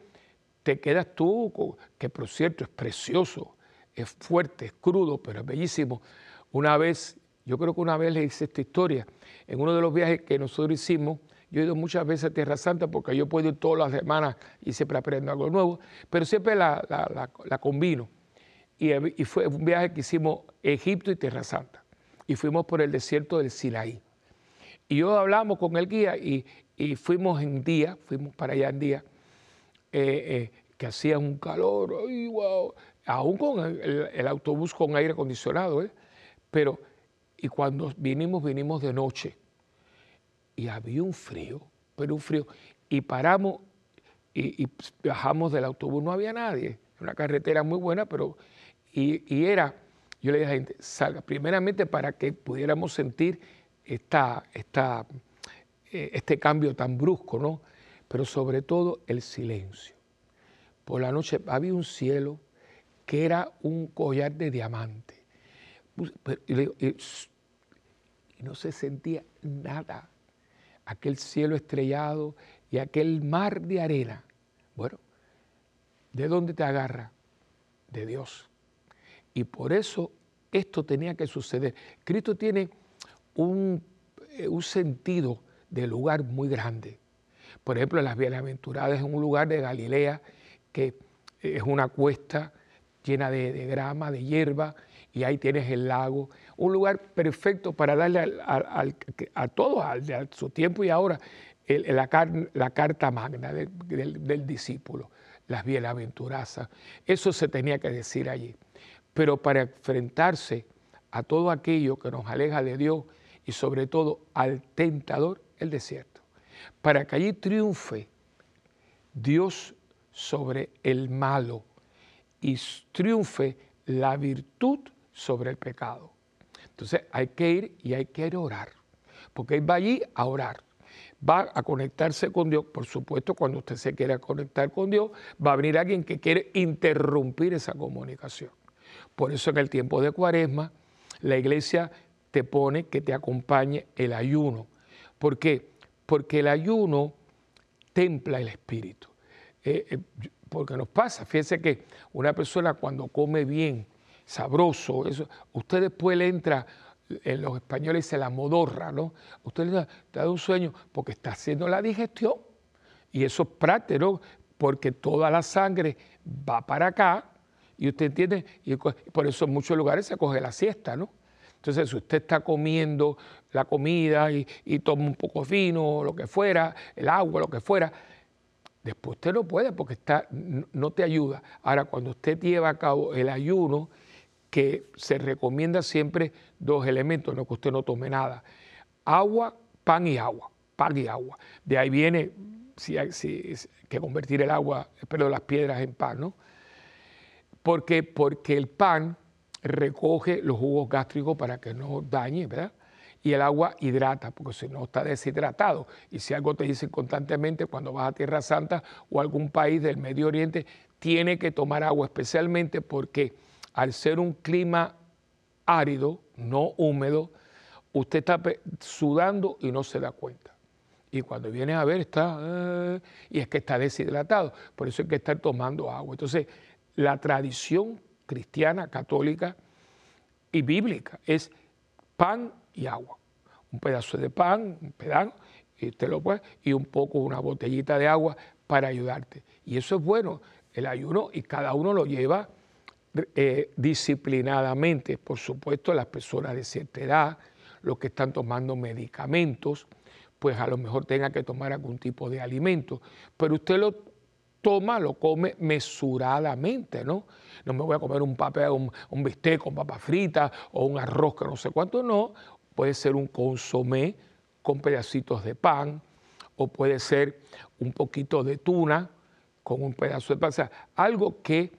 te 0.61 0.79
quedas 0.79 1.15
tú, 1.15 1.75
que 1.97 2.09
por 2.09 2.27
cierto 2.27 2.63
es 2.63 2.69
precioso, 2.69 3.55
es 3.95 4.07
fuerte, 4.19 4.67
es 4.67 4.73
crudo, 4.73 5.17
pero 5.17 5.39
es 5.39 5.45
bellísimo. 5.47 6.03
Una 6.51 6.77
vez, 6.77 7.17
yo 7.45 7.57
creo 7.57 7.73
que 7.73 7.81
una 7.81 7.97
vez 7.97 8.13
le 8.13 8.23
hice 8.23 8.45
esta 8.45 8.61
historia, 8.61 9.07
en 9.47 9.59
uno 9.59 9.73
de 9.73 9.81
los 9.81 9.91
viajes 9.91 10.21
que 10.21 10.37
nosotros 10.37 10.79
hicimos, 10.79 11.17
yo 11.49 11.61
he 11.61 11.63
ido 11.63 11.75
muchas 11.75 12.05
veces 12.05 12.25
a 12.25 12.33
Tierra 12.33 12.55
Santa 12.55 12.87
porque 12.87 13.15
yo 13.15 13.25
puedo 13.25 13.49
ir 13.49 13.55
todas 13.55 13.79
las 13.79 13.99
semanas 13.99 14.35
y 14.61 14.73
siempre 14.73 14.99
aprendo 14.99 15.31
algo 15.31 15.49
nuevo, 15.49 15.79
pero 16.09 16.23
siempre 16.25 16.55
la, 16.55 16.85
la, 17.49 17.57
combino. 17.57 18.07
Y, 18.79 19.21
y, 19.21 19.25
fue 19.25 19.45
un 19.45 19.65
viaje 19.65 19.93
que 19.93 19.99
hicimos 19.99 20.41
Egipto 20.63 21.11
y 21.11 21.15
Tierra 21.15 21.43
Santa. 21.43 21.83
Y 22.25 22.35
fuimos 22.35 22.65
por 22.65 22.81
el 22.81 22.91
desierto 22.91 23.37
del 23.39 23.51
Sinaí. 23.51 24.01
Y 24.87 24.97
yo 24.97 25.17
hablamos 25.19 25.59
con 25.59 25.75
el 25.77 25.87
guía 25.87 26.17
y, 26.17 26.45
y 26.79 26.95
fuimos 26.95 27.41
en 27.41 27.63
día, 27.63 27.97
fuimos 28.05 28.33
para 28.35 28.53
allá 28.53 28.69
en 28.69 28.79
día, 28.79 29.03
eh, 29.91 30.51
eh, 30.51 30.51
que 30.77 30.87
hacía 30.87 31.19
un 31.19 31.37
calor, 31.37 31.93
ay, 32.07 32.27
wow, 32.27 32.73
aún 33.05 33.37
con 33.37 33.81
el, 33.81 34.27
autobús 34.27 34.73
con 34.73 34.95
aire 34.95 35.11
acondicionado, 35.11 35.83
¿eh? 35.83 35.91
pero 36.49 36.79
y 37.37 37.49
cuando 37.49 37.91
vinimos, 37.97 38.41
vinimos 38.43 38.81
de 38.81 38.93
noche 38.93 39.35
y 40.55 40.69
había 40.69 41.03
un 41.03 41.13
frío, 41.13 41.61
pero 41.97 42.15
un 42.15 42.21
frío, 42.21 42.47
y 42.87 43.01
paramos 43.01 43.59
y, 44.33 44.67
bajamos 45.03 45.51
del 45.51 45.65
autobús, 45.65 46.01
no 46.01 46.13
había 46.13 46.31
nadie, 46.31 46.79
una 47.01 47.13
carretera 47.13 47.61
muy 47.63 47.77
buena, 47.77 48.05
pero 48.05 48.37
y, 48.91 49.45
era, 49.45 49.75
yo 50.21 50.31
le 50.31 50.39
dije 50.39 50.51
a 50.51 50.53
la 50.53 50.59
gente, 50.59 50.75
salga, 50.79 51.21
primeramente 51.21 51.85
para 51.85 52.13
que 52.13 52.33
pudiéramos 52.33 52.93
sentir 52.93 53.39
esta, 53.85 54.43
esta, 54.53 55.05
eh, 55.91 56.11
este 56.13 56.39
cambio 56.39 56.75
tan 56.75 56.97
brusco, 56.97 57.39
¿no? 57.39 57.61
Pero 58.07 58.25
sobre 58.25 58.61
todo 58.61 59.01
el 59.07 59.21
silencio. 59.21 59.95
Por 60.85 61.01
la 61.01 61.11
noche 61.11 61.39
había 61.45 61.73
un 61.73 61.83
cielo 61.83 62.39
que 63.05 63.25
era 63.25 63.51
un 63.61 63.87
collar 63.87 64.31
de 64.33 64.51
diamante. 64.51 65.23
Y, 66.47 66.95
no 68.43 68.55
se 68.55 68.71
sentía 68.71 69.23
nada. 69.41 70.09
Aquel 70.85 71.17
cielo 71.17 71.55
estrellado 71.55 72.35
y 72.71 72.77
aquel 72.77 73.21
mar 73.23 73.61
de 73.61 73.81
arena. 73.81 74.23
Bueno, 74.75 74.97
¿de 76.13 76.27
dónde 76.27 76.53
te 76.53 76.63
agarra? 76.63 77.11
De 77.91 78.05
Dios. 78.05 78.48
Y 79.39 79.45
por 79.45 79.71
eso 79.71 80.11
esto 80.51 80.83
tenía 80.83 81.15
que 81.15 81.25
suceder. 81.25 81.73
Cristo 82.03 82.35
tiene 82.35 82.69
un, 83.35 83.81
eh, 84.31 84.47
un 84.47 84.61
sentido 84.61 85.41
de 85.69 85.87
lugar 85.87 86.23
muy 86.23 86.49
grande. 86.49 86.99
Por 87.63 87.77
ejemplo, 87.77 88.01
las 88.01 88.17
Bienaventuradas 88.17 88.99
es 88.99 89.03
un 89.03 89.21
lugar 89.21 89.47
de 89.47 89.61
Galilea 89.61 90.21
que 90.73 90.93
es 91.41 91.63
una 91.63 91.87
cuesta 91.87 92.51
llena 93.03 93.31
de, 93.31 93.65
grama, 93.65 94.11
de 94.11 94.23
hierba, 94.23 94.75
y 95.13 95.23
ahí 95.23 95.37
tienes 95.37 95.71
el 95.71 95.87
lago, 95.87 96.29
un 96.57 96.73
lugar 96.73 96.99
perfecto 96.99 97.71
para 97.73 97.95
darle 97.95 98.39
a 99.33 99.47
todos, 99.47 99.83
al, 99.85 100.29
su 100.31 100.49
tiempo 100.49 100.83
y 100.83 100.89
ahora, 100.89 101.19
la, 101.67 102.07
carta 102.07 103.09
magna 103.09 103.53
del, 103.53 104.45
discípulo, 104.45 105.09
las 105.47 105.63
bienaventurazas. 105.63 106.67
Eso 107.05 107.31
se 107.31 107.47
tenía 107.47 107.79
que 107.79 107.89
decir 107.89 108.29
allí. 108.29 108.55
Pero 109.19 109.35
para 109.35 109.63
enfrentarse 109.63 110.65
a 111.11 111.23
todo 111.23 111.51
aquello 111.51 111.99
que 111.99 112.09
nos 112.09 112.25
aleja 112.27 112.63
de 112.63 112.77
Dios 112.77 113.03
y 113.45 113.51
sobre 113.51 113.85
todo 113.85 114.21
al 114.33 114.61
tentador, 114.61 115.41
el 115.57 115.69
desierto. 115.69 116.21
Para 116.81 117.05
que 117.05 117.17
allí 117.17 117.33
triunfe 117.33 118.07
Dios 119.13 119.75
sobre 120.13 120.69
el 120.83 121.09
malo, 121.09 121.65
y 122.39 122.57
triunfe 122.93 123.57
la 123.87 124.15
virtud 124.15 124.79
sobre 125.11 125.49
el 125.49 125.57
pecado. 125.57 126.13
Entonces 126.69 127.01
hay 127.11 127.27
que 127.27 127.51
ir 127.51 127.77
y 127.83 127.95
hay 127.95 128.05
que 128.05 128.33
orar, 128.37 128.69
porque 129.33 129.55
él 129.55 129.69
va 129.69 129.73
allí 129.73 130.01
a 130.15 130.23
orar. 130.23 130.63
Va 131.29 131.51
a 131.53 131.61
conectarse 131.61 132.31
con 132.31 132.49
Dios, 132.49 132.63
por 132.63 132.85
supuesto, 132.85 133.33
cuando 133.33 133.57
usted 133.57 133.75
se 133.75 133.93
quiera 133.93 134.17
conectar 134.17 134.71
con 134.71 134.89
Dios, 134.89 135.11
va 135.45 135.51
a 135.51 135.55
venir 135.57 135.77
alguien 135.77 136.05
que 136.05 136.21
quiere 136.21 136.51
interrumpir 136.53 137.53
esa 137.53 137.73
comunicación. 137.73 138.51
Por 139.19 139.33
eso 139.33 139.49
en 139.49 139.57
el 139.57 139.69
tiempo 139.69 140.01
de 140.01 140.13
cuaresma, 140.13 140.71
la 141.19 141.35
iglesia 141.35 141.91
te 142.31 142.45
pone 142.45 142.85
que 142.85 143.01
te 143.01 143.13
acompañe 143.13 143.87
el 143.97 144.13
ayuno. 144.13 144.67
¿Por 145.17 145.37
qué? 145.37 145.71
Porque 146.05 146.39
el 146.39 146.47
ayuno 146.47 147.11
templa 147.91 148.39
el 148.39 148.47
espíritu. 148.47 149.09
Eh, 149.61 149.87
eh, 149.89 149.99
porque 150.47 150.77
nos 150.77 150.87
pasa. 150.87 151.25
Fíjense 151.25 151.59
que 151.59 151.83
una 152.13 152.31
persona 152.31 152.75
cuando 152.75 153.09
come 153.09 153.43
bien, 153.43 153.85
sabroso, 154.23 155.05
eso, 155.05 155.27
usted 155.51 155.81
después 155.81 156.17
le 156.17 156.29
entra, 156.29 156.65
en 157.09 157.41
los 157.41 157.57
españoles 157.57 158.05
se 158.05 158.17
la 158.17 158.29
modorra, 158.29 158.93
¿no? 158.93 159.13
Usted 159.43 159.65
le 159.65 159.85
da, 160.13 160.29
un 160.29 160.37
sueño 160.37 160.73
porque 160.93 161.11
está 161.11 161.31
haciendo 161.31 161.67
la 161.67 161.81
digestión. 161.81 162.35
Y 163.11 163.25
eso 163.25 163.43
es 163.43 163.49
práctico, 163.49 164.21
porque 164.57 164.93
toda 164.93 165.29
la 165.29 165.43
sangre 165.43 165.97
va 166.25 166.65
para 166.65 166.87
acá, 166.87 167.29
y 167.79 167.87
usted 167.87 168.07
entiende, 168.07 168.45
y 168.65 168.75
por 168.75 169.25
eso 169.25 169.45
en 169.45 169.53
muchos 169.53 169.77
lugares 169.77 170.05
se 170.05 170.17
coge 170.17 170.41
la 170.41 170.51
siesta, 170.51 170.97
¿no? 170.97 171.09
Entonces, 171.55 171.89
si 171.89 171.95
usted 171.95 172.21
está 172.21 172.41
comiendo 172.41 173.17
la 173.51 173.65
comida 173.65 174.29
y, 174.31 174.45
toma 174.79 175.05
un 175.05 175.15
poco 175.15 175.43
de 175.43 175.49
vino, 175.49 176.03
lo 176.03 176.13
que 176.13 176.27
fuera, 176.27 176.75
el 176.95 177.09
agua, 177.09 177.41
lo 177.41 177.47
que 177.47 177.59
fuera, 177.59 177.91
Después 178.81 179.17
usted 179.17 179.33
no 179.33 179.43
puede 179.43 179.73
porque 179.73 179.93
está, 179.93 180.25
no 180.31 180.91
te 180.91 181.03
ayuda. 181.03 181.43
Ahora, 181.63 181.83
cuando 181.83 182.11
usted 182.11 182.39
lleva 182.39 182.69
a 182.69 182.79
cabo 182.79 183.13
el 183.13 183.27
ayuno, 183.27 183.89
que 184.49 184.89
se 184.95 185.17
recomienda 185.17 185.81
siempre 185.81 186.31
dos 186.59 186.87
elementos, 186.87 187.35
no 187.35 187.45
que 187.45 187.53
usted 187.55 187.71
no 187.71 187.83
tome 187.83 188.09
nada. 188.09 188.41
Agua, 189.03 189.55
pan 189.83 190.07
y 190.07 190.17
agua, 190.17 190.49
pan 190.77 190.97
y 190.97 191.07
agua. 191.07 191.37
De 191.65 191.77
ahí 191.77 191.89
viene 191.89 192.31
que 193.89 193.99
convertir 193.99 194.41
el 194.41 194.49
agua, 194.49 194.89
pero 195.09 195.27
las 195.29 195.41
piedras 195.41 195.81
en 195.81 195.93
pan, 195.93 196.21
¿no? 196.21 196.33
Porque, 197.63 198.03
porque 198.03 198.57
el 198.57 198.67
pan 198.67 199.17
recoge 199.61 200.41
los 200.41 200.57
jugos 200.57 200.89
gástricos 200.89 201.37
para 201.37 201.59
que 201.59 201.73
no 201.73 202.01
dañe, 202.01 202.47
¿verdad? 202.47 202.71
y 203.21 203.33
el 203.33 203.41
agua 203.41 203.75
hidrata, 203.79 204.31
porque 204.31 204.53
si 204.53 204.67
no 204.67 204.85
está 204.85 205.03
deshidratado. 205.03 205.87
Y 206.09 206.19
si 206.19 206.33
algo 206.33 206.55
te 206.55 206.63
dicen 206.63 206.89
constantemente 206.89 207.65
cuando 207.65 207.91
vas 207.93 208.09
a 208.09 208.11
Tierra 208.13 208.41
Santa 208.41 208.83
o 209.09 209.19
algún 209.19 209.49
país 209.49 209.81
del 209.81 209.97
Medio 209.97 210.27
Oriente, 210.27 210.65
tiene 210.99 211.37
que 211.37 211.51
tomar 211.51 211.83
agua, 211.83 212.05
especialmente 212.05 212.81
porque 212.81 213.33
al 213.73 213.93
ser 213.93 214.19
un 214.19 214.33
clima 214.33 214.95
árido, 215.65 216.21
no 216.35 216.73
húmedo, 216.77 217.31
usted 217.93 218.19
está 218.19 218.41
sudando 218.79 219.57
y 219.59 219.71
no 219.71 219.83
se 219.83 219.99
da 219.99 220.11
cuenta. 220.11 220.55
Y 221.11 221.21
cuando 221.21 221.49
viene 221.49 221.73
a 221.73 221.83
ver, 221.85 222.01
está, 222.01 222.37
eh, 222.39 222.99
y 223.31 223.39
es 223.39 223.47
que 223.47 223.57
está 223.57 223.79
deshidratado. 223.79 224.53
Por 224.75 224.87
eso 224.87 225.01
hay 225.01 225.07
que 225.07 225.15
estar 225.15 225.39
tomando 225.39 225.89
agua. 225.89 226.13
Entonces, 226.13 226.47
la 226.95 227.17
tradición 227.17 227.99
cristiana, 228.25 228.87
católica 228.87 229.55
y 230.51 230.61
bíblica 230.61 231.19
es 231.25 231.51
pan 232.15 232.53
y 232.73 232.87
agua. 232.87 233.17
Un 233.71 233.79
pedazo 233.79 234.17
de 234.17 234.29
pan, 234.29 234.77
un 234.81 234.91
pedazo, 234.91 235.33
y 235.77 235.91
te 235.91 236.07
lo 236.07 236.21
puedes, 236.21 236.41
y 236.63 236.73
un 236.73 236.85
poco, 236.85 237.19
una 237.19 237.39
botellita 237.39 237.97
de 237.97 238.07
agua 238.07 238.35
para 238.67 238.89
ayudarte. 238.89 239.43
Y 239.65 239.77
eso 239.77 239.95
es 239.95 240.03
bueno, 240.03 240.41
el 240.73 240.85
ayuno, 240.85 241.29
y 241.31 241.41
cada 241.43 241.73
uno 241.73 241.93
lo 241.93 242.05
lleva 242.05 242.49
eh, 243.35 243.71
disciplinadamente. 243.75 245.17
Por 245.17 245.39
supuesto, 245.39 245.93
las 245.93 246.07
personas 246.07 246.55
de 246.55 246.63
cierta 246.63 247.01
edad, 247.01 247.37
los 247.81 247.97
que 247.97 248.07
están 248.07 248.33
tomando 248.33 248.75
medicamentos, 248.75 249.87
pues 250.37 250.57
a 250.57 250.67
lo 250.67 250.77
mejor 250.77 251.05
tenga 251.05 251.31
que 251.31 251.43
tomar 251.43 251.73
algún 251.73 251.97
tipo 251.97 252.29
de 252.29 252.41
alimento. 252.41 253.01
Pero 253.35 253.55
usted 253.55 253.77
lo 253.77 253.95
toma, 254.61 254.99
lo 254.99 255.13
come 255.13 255.55
mesuradamente, 255.59 257.03
¿no? 257.03 257.25
No 257.65 257.73
me 257.73 257.83
voy 257.83 257.95
a 257.95 257.99
comer 257.99 258.21
un 258.21 258.35
papel, 258.35 258.69
un, 258.69 258.91
un 259.09 259.23
bistec 259.23 259.59
con 259.59 259.75
papa 259.75 259.99
frita 259.99 260.51
o 260.71 260.85
un 260.85 260.97
arroz 260.97 261.35
que 261.35 261.45
no 261.45 261.55
sé 261.55 261.69
cuánto, 261.71 262.03
no, 262.03 262.33
puede 262.75 262.93
ser 262.93 263.15
un 263.15 263.27
consomé 263.27 264.15
con 264.61 264.79
pedacitos 264.79 265.43
de 265.43 265.55
pan 265.55 266.01
o 266.55 266.67
puede 266.67 266.99
ser 266.99 267.41
un 267.79 267.93
poquito 267.93 268.43
de 268.43 268.57
tuna 268.57 269.09
con 269.63 269.83
un 269.83 269.93
pedazo 269.93 270.33
de 270.33 270.39
pan, 270.39 270.49
o 270.49 270.51
sea, 270.51 270.71
algo 270.95 271.41
que 271.41 271.71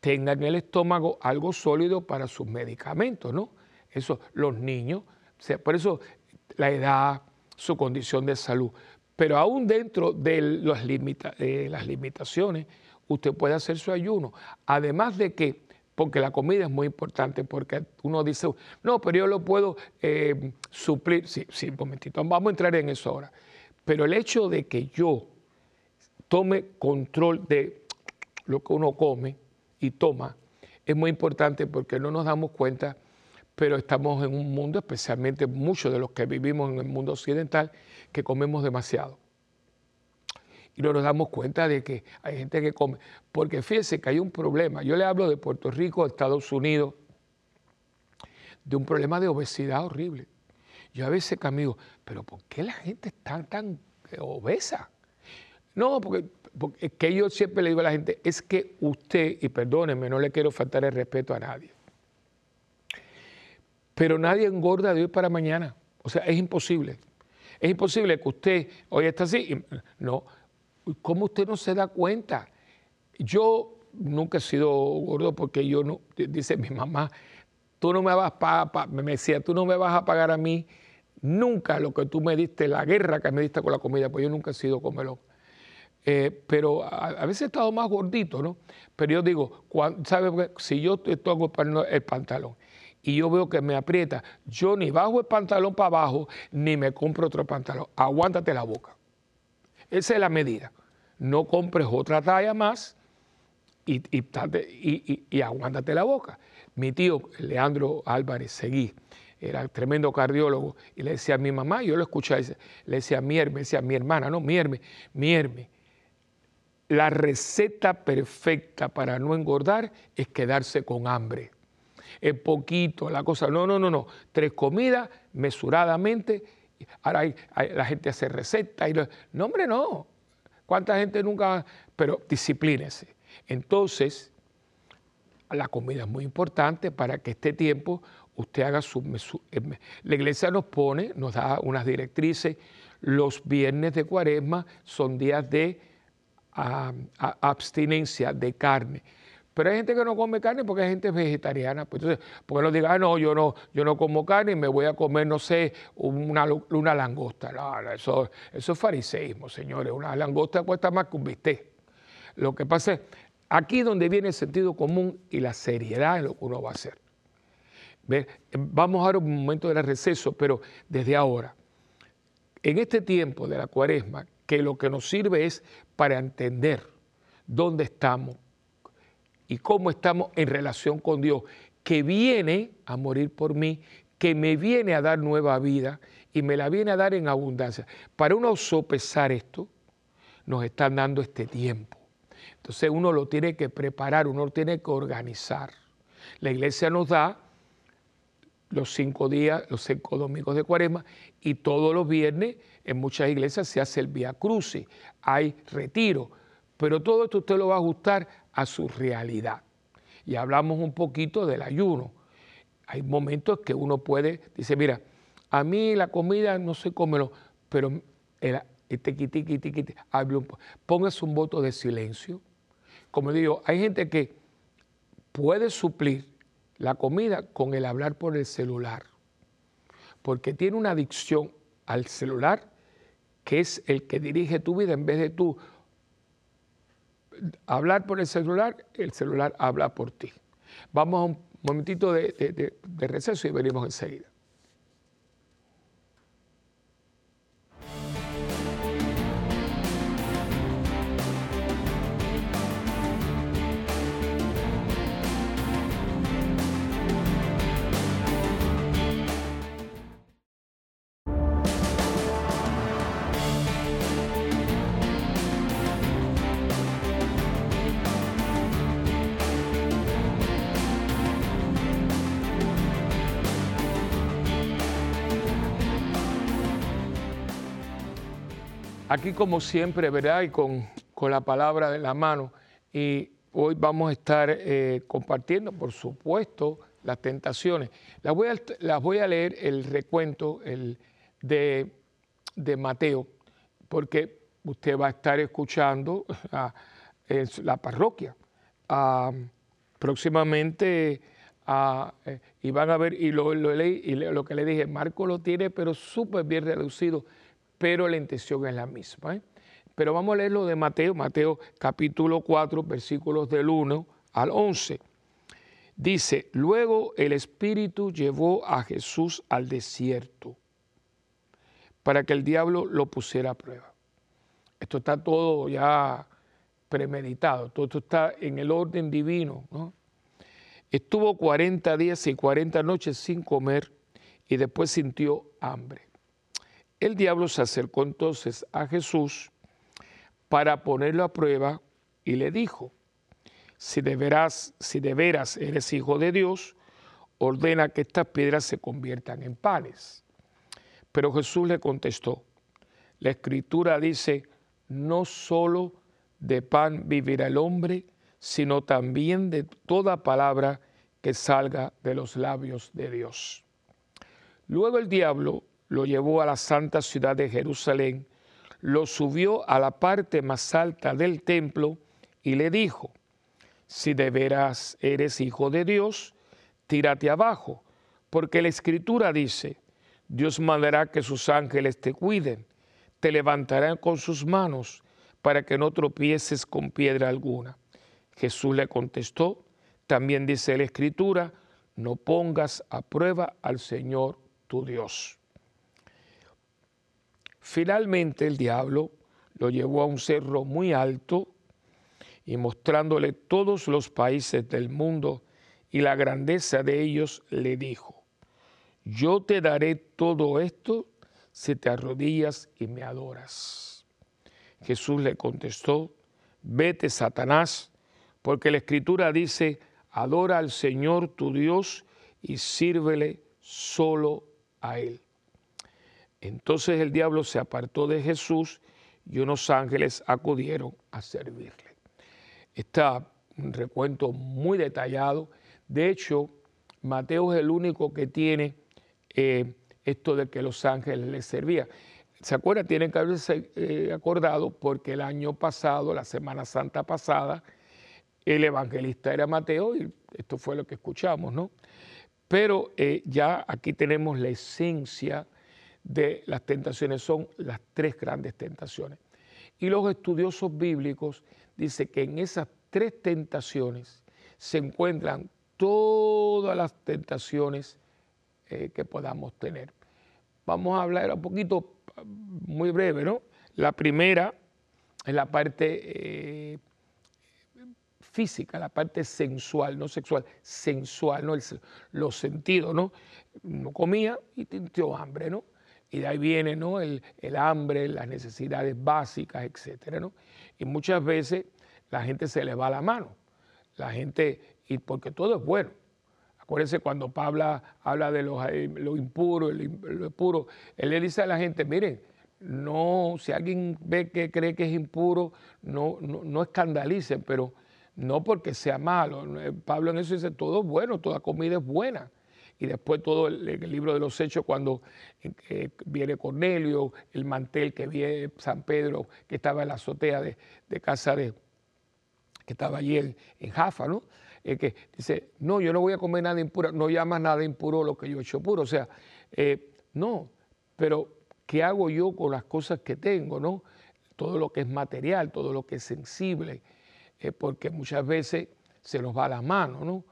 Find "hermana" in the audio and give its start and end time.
113.94-114.30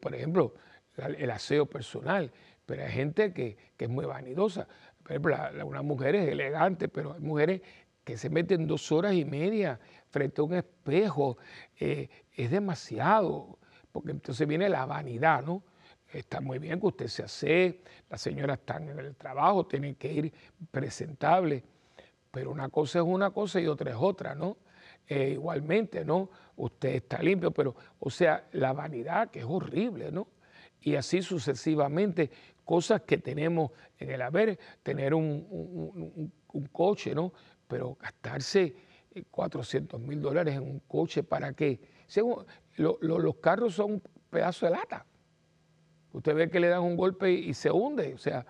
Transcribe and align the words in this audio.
por 0.00 0.14
ejemplo, 0.14 0.52
el 0.96 1.30
aseo 1.30 1.66
personal, 1.66 2.32
pero 2.66 2.84
hay 2.84 2.92
gente 2.92 3.32
que, 3.32 3.56
es 3.78 3.88
muy 3.88 4.04
vanidosa. 4.04 4.68
Por 5.02 5.12
ejemplo, 5.12 5.36
una 5.64 5.82
mujer 5.82 6.14
es 6.14 6.28
elegante, 6.28 6.88
pero 6.88 7.14
hay 7.14 7.20
mujeres 7.20 7.62
que 8.04 8.16
se 8.16 8.30
meten 8.30 8.66
dos 8.66 8.92
horas 8.92 9.14
y 9.14 9.24
media 9.24 9.80
frente 10.08 10.40
a 10.40 10.44
un 10.44 10.54
espejo. 10.54 11.38
Eh, 11.78 12.08
es 12.32 12.50
demasiado, 12.50 13.58
porque 13.92 14.12
entonces 14.12 14.46
viene 14.46 14.68
la 14.68 14.86
vanidad, 14.86 15.42
¿no? 15.44 15.62
Está 16.12 16.40
muy 16.40 16.58
bien 16.58 16.80
que 16.80 16.86
usted 16.86 17.06
se 17.06 17.22
hace, 17.22 17.80
las 18.08 18.20
señoras 18.20 18.58
están 18.58 18.88
en 18.88 18.98
el 18.98 19.14
trabajo, 19.14 19.66
tienen 19.66 19.94
que 19.94 20.12
ir 20.12 20.32
presentables, 20.70 21.62
pero 22.30 22.50
una 22.50 22.68
cosa 22.68 22.98
es 22.98 23.04
una 23.04 23.30
cosa 23.30 23.60
y 23.60 23.66
otra 23.66 23.90
es 23.90 23.96
otra, 23.98 24.34
¿no? 24.34 24.56
Eh, 25.08 25.30
igualmente, 25.30 26.04
¿no? 26.04 26.30
Usted 26.56 26.90
está 26.90 27.22
limpio, 27.22 27.50
pero, 27.50 27.74
o 27.98 28.10
sea, 28.10 28.48
la 28.52 28.72
vanidad 28.72 29.30
que 29.30 29.40
es 29.40 29.46
horrible, 29.48 30.12
¿no? 30.12 30.28
Y 30.82 30.94
así 30.96 31.22
sucesivamente, 31.22 32.30
cosas 32.64 33.02
que 33.02 33.18
tenemos 33.18 33.72
en 33.98 34.10
el 34.10 34.22
haber, 34.22 34.58
tener 34.82 35.14
un, 35.14 36.32
coche, 36.72 37.14
¿no? 37.14 37.32
Pero 37.66 37.96
gastarse 38.00 38.74
400 39.30 40.00
mil 40.00 40.20
dólares 40.22 40.56
en 40.56 40.62
un 40.62 40.80
coche, 40.80 41.22
¿para 41.22 41.52
qué? 41.52 41.80
los 42.76 43.36
carros 43.36 43.74
son 43.74 43.92
un 43.94 44.02
pedazo 44.30 44.66
de 44.66 44.72
lata. 44.72 45.06
Usted 46.12 46.34
ve 46.34 46.50
que 46.50 46.60
le 46.60 46.68
dan 46.68 46.82
un 46.82 46.96
golpe 46.96 47.30
y, 47.30 47.54
se 47.54 47.70
hunde, 47.70 48.14
o 48.14 48.18
sea, 48.18 48.44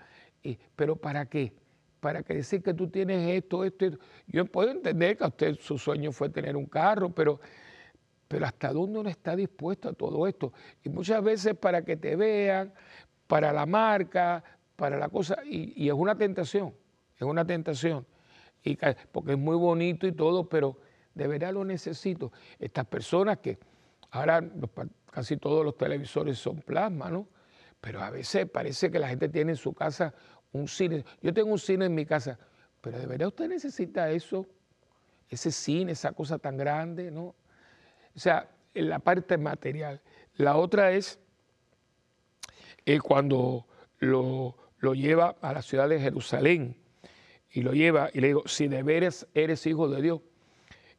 pero 0.76 0.97
¿para 0.97 1.26
qué? 1.26 1.53
Para 2.01 2.22
que 2.22 2.35
decir 2.35 2.62
que 2.62 2.72
tú 2.72 2.89
tienes 2.89 3.28
esto, 3.37 3.64
esto, 3.64 3.87
esto. 3.87 3.99
Yo 4.26 4.47
puedo 4.47 4.70
entender 4.70 5.18
que 5.18 5.24
a 5.24 5.28
usted 5.28 5.57
su 5.57 5.76
sueño 5.76 6.12
fue 6.12 6.31
tener 6.31 6.57
un 6.57 6.66
carro, 6.66 7.11
pero 7.11 7.41
pero 8.31 8.47
¿hasta 8.47 8.72
dónde 8.72 9.01
uno 9.01 9.11
está 9.11 9.35
dispuesto 9.35 9.89
a 9.89 9.93
todo 9.93 10.24
esto? 10.28 10.53
Y 10.85 10.89
muchas 10.89 11.20
veces 11.20 11.57
para 11.57 11.85
que 11.85 11.97
te 11.97 12.14
vean, 12.14 12.72
para 13.26 13.53
la 13.53 13.66
marca, 13.66 14.45
para 14.76 14.97
la 14.99 15.09
cosa, 15.09 15.39
y, 15.45 15.89
es 15.89 15.93
una 15.93 16.16
tentación, 16.16 16.72
es 17.16 17.22
una 17.22 17.45
tentación, 17.45 18.07
y, 18.62 18.78
porque 19.11 19.33
es 19.33 19.39
muy 19.39 19.57
bonito 19.57 20.07
y 20.07 20.12
todo, 20.12 20.49
pero 20.49 20.78
de 21.12 21.26
verdad 21.26 21.53
lo 21.53 21.64
necesito. 21.64 22.31
Estas 22.61 22.87
personas 22.87 23.39
que 23.39 23.59
ahora 24.12 24.49
casi 25.11 25.37
todos 25.37 25.64
los 25.64 25.76
televisores 25.76 26.39
son 26.39 26.61
plasma, 26.61 27.11
¿no? 27.11 27.26
Pero 27.81 28.01
a 28.01 28.11
veces 28.11 28.49
parece 28.49 28.93
que 28.93 29.01
la 29.01 29.09
gente 29.09 29.28
tiene 29.28 29.51
en 29.51 29.57
su 29.57 29.74
casa 29.74 30.14
un 30.53 30.68
cine. 30.68 31.05
Yo 31.20 31.35
tengo 31.35 31.51
un 31.51 31.59
cine 31.59 31.87
en 31.87 31.97
mi 31.97 32.07
casa, 32.07 32.39
pero 32.81 32.97
de 32.97 33.07
verdad 33.07 33.26
usted 33.26 33.49
necesita 33.49 34.09
eso. 34.09 34.47
ese 35.28 35.51
cine, 35.51 35.93
esa 35.93 36.12
cosa 36.12 36.39
tan 36.39 36.57
grande, 36.57 37.11
¿no? 37.11 37.35
O 38.15 38.19
sea, 38.19 38.51
la 38.75 38.99
parte 38.99 39.39
material. 39.39 40.01
La 40.37 40.57
otra 40.57 40.93
es 40.93 41.19
eh, 42.87 43.01
cuando 43.01 43.67
lo, 43.99 44.57
lo, 44.79 44.95
lleva 44.95 45.37
a 45.41 45.53
la 45.53 45.63
ciudad 45.63 45.89
de 45.89 46.01
Jerusalén 46.01 46.77
y 47.51 47.63
lo 47.63 47.73
lleva 47.73 48.11
y 48.13 48.21
le 48.21 48.29
digo, 48.29 48.43
si 48.47 48.69
de 48.69 48.83
veras 48.83 49.27
eres 49.35 49.67
hijo 49.67 49.89
de 49.89 50.03
Dios. 50.03 50.21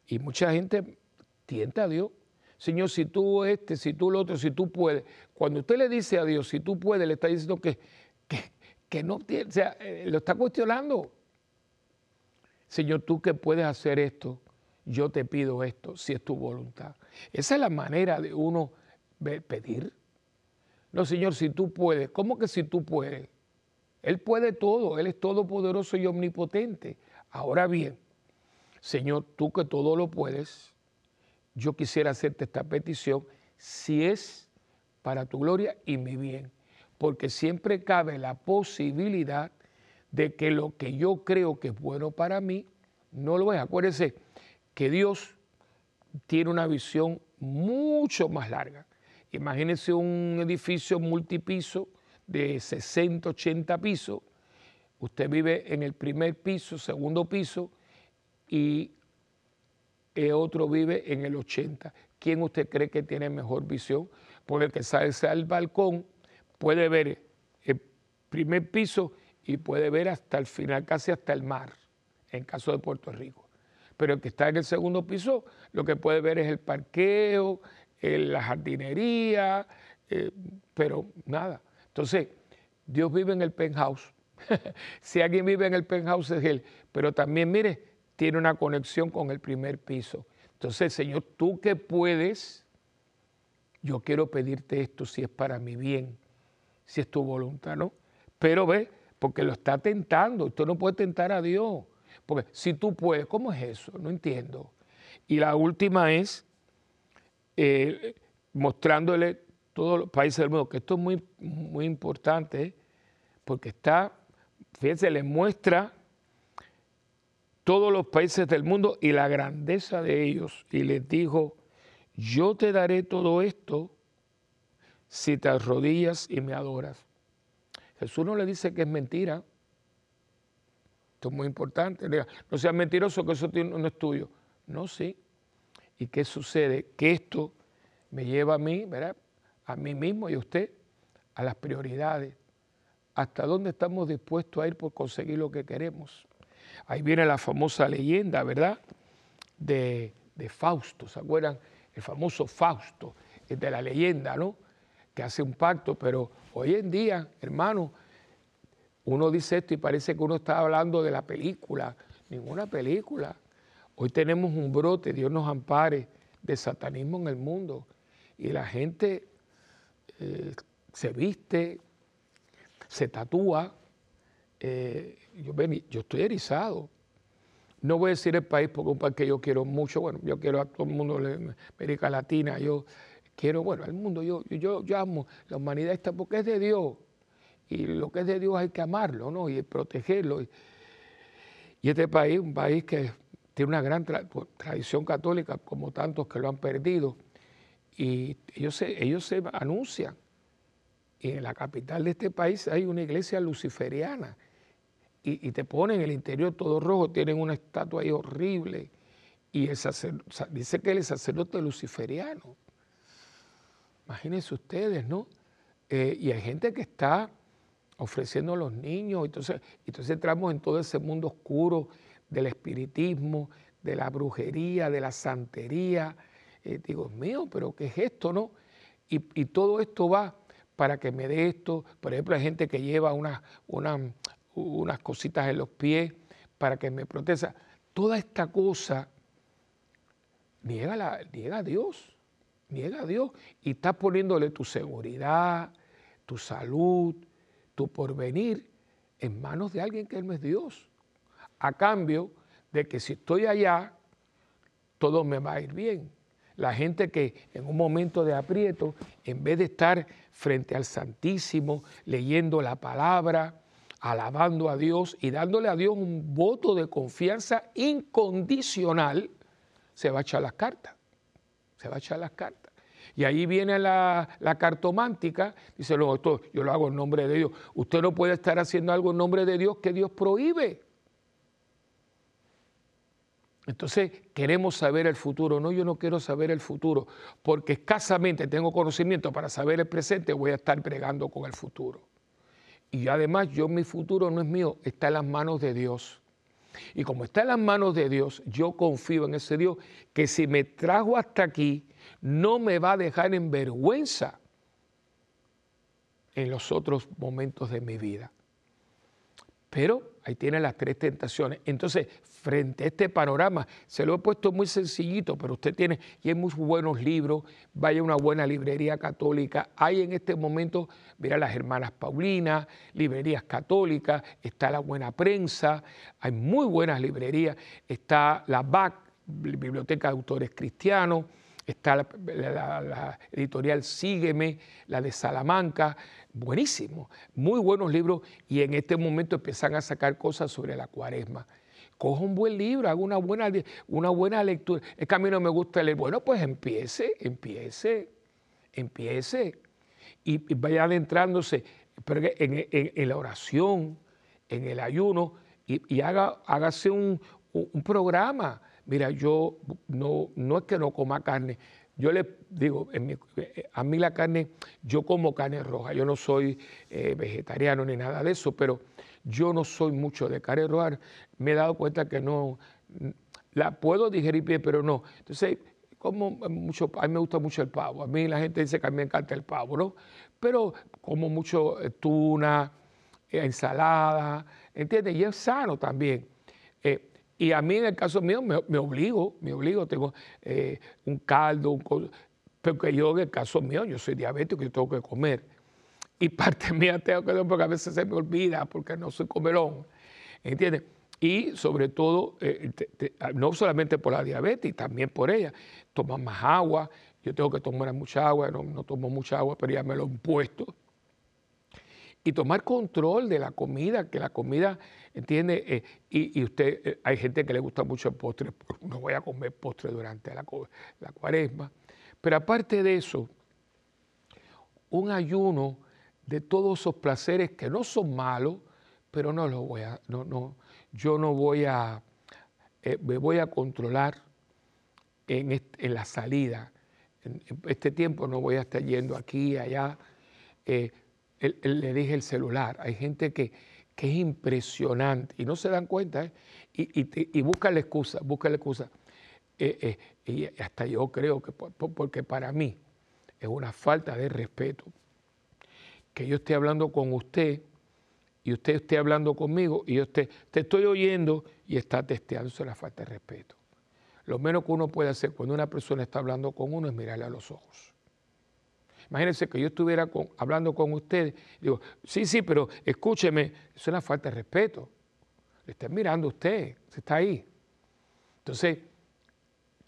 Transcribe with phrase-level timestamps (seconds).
[0.07, 0.97] Y mucha gente
[1.45, 2.11] tienta a Dios.
[2.57, 5.03] Señor, si tú este, si tú lo otro, si tú puedes.
[5.33, 7.79] Cuando usted le dice a Dios, si tú puedes, le está diciendo que,
[8.27, 8.51] que,
[8.87, 11.11] que no tiene, o sea, eh, lo está cuestionando.
[12.67, 14.39] Señor, tú que puedes hacer esto,
[14.91, 16.95] yo te pido esto, si es tu voluntad.
[17.31, 18.71] Esa es la manera de uno
[19.47, 19.93] pedir.
[20.91, 22.09] No, Señor, si tú puedes.
[22.09, 23.29] ¿Cómo que si tú puedes?
[24.01, 26.97] Él puede todo, Él es todopoderoso y omnipotente.
[27.29, 27.97] Ahora bien,
[28.81, 30.73] Señor, tú que todo lo puedes,
[31.55, 33.25] yo quisiera hacerte esta petición
[33.57, 34.49] si es
[35.01, 36.51] para tu gloria y mi bien,
[36.97, 39.51] porque siempre cabe la posibilidad
[40.11, 42.65] de que lo que yo creo que es bueno para mí
[43.11, 43.59] no lo es.
[43.59, 44.15] Acuérdese
[44.73, 45.35] que Dios
[46.27, 48.85] tiene una visión mucho más larga.
[49.31, 51.87] Imagínense un edificio multipiso
[52.27, 54.21] de 60, 80 pisos.
[54.99, 57.71] Usted vive en el primer piso, segundo piso
[58.47, 58.91] y
[60.13, 61.93] el otro vive en el 80.
[62.19, 64.09] ¿Quién usted cree que tiene mejor visión?
[64.45, 66.05] Porque el que sale al balcón
[66.57, 67.21] puede ver
[67.63, 67.81] el
[68.29, 69.13] primer piso
[69.43, 71.73] y puede ver hasta el final, casi hasta el mar,
[72.29, 73.40] en caso de Puerto Rico.
[74.01, 77.61] Pero el que está en el segundo piso, lo que puede ver es el parqueo,
[78.01, 79.67] la jardinería,
[80.09, 80.31] eh,
[80.73, 81.61] pero nada.
[81.85, 82.29] Entonces,
[82.87, 84.11] Dios vive en el penthouse.
[85.01, 86.63] si alguien vive en el penthouse es Él.
[86.91, 90.25] Pero también, mire, tiene una conexión con el primer piso.
[90.53, 92.65] Entonces, Señor, tú que puedes,
[93.83, 96.17] yo quiero pedirte esto si es para mi bien,
[96.87, 97.93] si es tu voluntad, ¿no?
[98.39, 98.89] Pero ve,
[99.19, 100.45] porque lo está tentando.
[100.45, 101.83] Usted no puede tentar a Dios.
[102.25, 103.91] Porque si tú puedes, ¿cómo es eso?
[103.97, 104.71] No entiendo.
[105.27, 106.45] Y la última es
[107.57, 108.15] eh,
[108.53, 109.39] mostrándole
[109.73, 112.75] todos los países del mundo, que esto es muy, muy importante,
[113.45, 114.11] porque está,
[114.79, 115.93] fíjense, le muestra
[117.63, 120.65] todos los países del mundo y la grandeza de ellos.
[120.71, 121.55] Y les dijo,
[122.15, 123.91] yo te daré todo esto
[125.07, 127.05] si te arrodillas y me adoras.
[127.99, 129.43] Jesús no le dice que es mentira.
[131.21, 132.09] Esto es muy importante.
[132.49, 134.27] No seas mentiroso que eso no es tuyo.
[134.65, 135.15] No, sí.
[135.99, 136.93] ¿Y qué sucede?
[136.97, 137.53] Que esto
[138.09, 139.15] me lleva a mí, ¿verdad?
[139.67, 140.71] A mí mismo y a usted,
[141.35, 142.33] a las prioridades.
[143.13, 146.27] ¿Hasta dónde estamos dispuestos a ir por conseguir lo que queremos?
[146.87, 148.79] Ahí viene la famosa leyenda, ¿verdad?
[149.59, 150.13] De,
[150.49, 151.59] Fausto, ¿se acuerdan?
[151.93, 153.13] El famoso Fausto,
[153.47, 154.55] de la leyenda, ¿no?
[155.13, 157.91] Que hace un pacto, pero hoy en día, hermano,
[159.05, 161.95] uno dice esto y parece que uno está hablando de la película.
[162.29, 163.35] Ninguna película.
[163.95, 166.07] Hoy tenemos un brote, Dios nos ampare,
[166.41, 167.85] de satanismo en el mundo.
[168.37, 169.27] Y la gente
[170.19, 170.53] eh,
[170.93, 171.79] se viste,
[172.87, 173.73] se tatúa.
[174.59, 175.53] Eh, yo,
[175.89, 176.89] yo estoy erizado.
[177.81, 180.01] No voy a decir el país porque es un país que yo quiero mucho.
[180.01, 182.59] Bueno, yo quiero a todo el mundo de América Latina.
[182.59, 182.85] Yo
[183.35, 184.21] quiero, bueno, al mundo.
[184.21, 186.95] Yo, yo, yo amo la humanidad esta porque es de Dios.
[187.71, 189.47] Y lo que es de Dios hay que amarlo, ¿no?
[189.47, 190.41] Y protegerlo.
[190.41, 190.49] Y,
[191.81, 193.11] este país, un país que
[193.53, 197.15] tiene una gran pues, tradición católica, como tantos que lo han perdido,
[197.95, 200.17] y ellos se, ellos se anuncian.
[201.17, 204.35] Y en la capital de este país hay una iglesia luciferiana,
[205.23, 208.89] y, te ponen el interior todo rojo, tienen una estatua ahí horrible,
[209.53, 209.77] y el
[210.49, 212.57] dice que es sacerdote luciferiano.
[214.07, 215.27] Imagínense ustedes, ¿no?
[215.89, 217.29] Eh, y hay gente que está
[218.01, 221.87] ofreciendo a los niños, entonces, entonces entramos en todo ese mundo oscuro
[222.31, 223.51] del espiritismo,
[223.83, 226.15] de la brujería, de la santería.
[226.63, 228.51] Eh, digo, mío, pero ¿qué es esto, no?
[229.07, 230.35] Y, todo esto va
[230.75, 231.85] para que me dé esto.
[231.99, 236.13] Por ejemplo, hay gente que lleva unas, unas cositas en los pies
[236.57, 237.53] para que me proteja.
[237.93, 239.09] Toda esta cosa
[240.63, 242.17] niega, la, niega a Dios,
[242.69, 243.31] niega a Dios.
[243.61, 245.73] Y estás poniéndole tu seguridad,
[246.25, 247.15] tu salud,
[247.75, 248.69] tu porvenir
[249.19, 250.89] en manos de alguien que no es Dios
[251.59, 252.31] a cambio
[252.71, 253.93] de que si estoy allá,
[254.97, 256.11] todo me va a ir bien.
[256.55, 261.83] La gente que en un momento de aprieto, en vez de estar frente al Santísimo,
[262.05, 263.61] leyendo la palabra,
[263.99, 269.29] alabando a Dios y dándole a Dios un voto de confianza incondicional,
[269.93, 270.95] se va a echar las cartas.
[271.77, 272.60] Se va a echar las cartas.
[273.15, 274.27] Y ahí viene la,
[274.59, 277.51] cartomántica, dice, no, esto yo lo hago en nombre de Dios.
[277.73, 280.81] Usted no puede estar haciendo algo en nombre de Dios que Dios prohíbe.
[283.67, 285.59] Entonces queremos saber el futuro.
[285.59, 287.07] No, yo no quiero saber el futuro,
[287.43, 292.01] porque escasamente tengo conocimiento para saber el presente, voy a estar bregando con el futuro.
[292.89, 296.19] Y además yo mi futuro no es mío, está en las manos de Dios.
[296.93, 299.77] Y como está en las manos de Dios, yo confío en ese Dios
[300.13, 301.85] que si me trajo hasta aquí,
[302.21, 304.39] no me va a dejar en vergüenza
[306.35, 308.31] en los otros momentos de mi vida.
[309.69, 311.59] Pero ahí tiene las tres tentaciones.
[311.65, 316.29] Entonces, frente a este panorama, se lo he puesto muy sencillito, pero usted tiene, y
[316.29, 317.43] hay muy buenos libros,
[317.73, 319.69] vaya a una buena librería católica.
[319.75, 320.89] Hay en este momento,
[321.19, 325.83] mira las hermanas Paulinas, librerías católicas, está la buena prensa,
[326.19, 327.55] hay muy buenas librerías,
[327.87, 328.95] está la BAC,
[329.25, 331.25] Biblioteca de Autores Cristianos,
[331.65, 335.95] está la, editorial Sígueme, la de Salamanca,
[336.33, 341.47] buenísimo, muy buenos libros y en este momento empiezan a sacar cosas sobre la cuaresma.
[341.97, 343.51] Coja un buen libro, haga una buena,
[343.87, 344.81] una buena lectura.
[344.97, 345.95] Es que a mí no me gusta leer.
[345.95, 348.09] Bueno, pues empiece, empiece,
[348.73, 349.59] empiece
[350.23, 351.63] y, vaya adentrándose
[352.07, 353.99] en, la oración,
[354.49, 355.35] en el ayuno
[355.67, 357.19] y, haga, hágase un
[357.83, 361.57] programa mira, yo no, no es que no coma carne,
[361.95, 362.89] yo le digo,
[363.73, 364.49] a mí la carne,
[364.83, 368.81] yo como carne roja, yo no soy eh, vegetariano ni nada de eso, pero
[369.23, 370.99] yo no soy mucho de carne roja,
[371.37, 372.59] me he dado cuenta que no,
[373.53, 375.03] la puedo digerir bien, pero no.
[375.19, 375.57] Entonces,
[375.97, 378.87] como mucho, a mí me gusta mucho el pavo, a mí la gente dice que
[378.87, 379.95] a mí me encanta el pavo, ¿no?
[380.37, 382.73] Pero como mucho eh, tuna,
[383.29, 385.15] eh, ensalada, ¿entiendes?
[385.15, 386.30] Y es sano también.
[387.41, 390.13] Y a mí en el caso mío me, obligo, me obligo, tengo
[390.43, 392.11] eh, un caldo, un,
[392.61, 395.43] porque yo en el caso mío, yo soy diabético y tengo que comer.
[396.19, 399.25] Y parte mía tengo que comer porque a veces se me olvida, porque no soy
[399.25, 399.87] comelón,
[400.43, 400.83] ¿entiendes?
[401.19, 402.73] Y sobre todo, eh,
[403.33, 405.51] no solamente por la diabetes, también por ella,
[405.93, 406.91] tomar más agua,
[407.23, 410.03] yo tengo que tomar mucha agua, no, no tomo mucha agua, pero ya me lo
[410.03, 410.75] he impuesto
[412.23, 414.77] y tomar control de la comida, que la comida,
[415.13, 415.63] ¿entiende?
[415.67, 418.51] Eh, y, usted, eh, hay gente que le gusta mucho el postre,
[418.81, 420.45] no voy a comer postre durante la,
[420.99, 421.71] la cuaresma,
[422.19, 423.29] pero aparte de eso,
[424.89, 425.79] un ayuno
[426.25, 428.57] de todos esos placeres que no son malos,
[429.09, 430.55] pero no los voy a, no, no,
[430.91, 432.01] yo no voy a,
[432.81, 434.21] eh, me voy a controlar
[435.27, 436.71] en, en la salida.
[437.23, 439.97] En, este tiempo no voy a estar yendo aquí allá
[441.41, 442.77] le dije el celular.
[442.79, 443.51] Hay gente que,
[444.01, 446.31] es impresionante y no se dan cuenta ¿eh?
[446.73, 448.89] y, y, busca la excusa, busca la excusa.
[449.59, 452.75] Eh, eh, y hasta yo creo que, porque para mí
[453.39, 454.85] es una falta de respeto
[456.15, 457.61] que yo esté hablando con usted
[458.43, 463.03] y usted esté hablando conmigo y yo te estoy oyendo y está es la falta
[463.03, 463.55] de respeto.
[464.25, 467.25] Lo menos que uno puede hacer cuando una persona está hablando con uno es mirarle
[467.25, 467.90] a los ojos.
[469.11, 474.29] Imagínense que yo estuviera hablando con ustedes, digo, sí, sí, pero escúcheme, es una falta
[474.29, 474.89] de respeto.
[475.65, 477.45] Le está mirando a usted, se está ahí.
[478.37, 478.79] Entonces,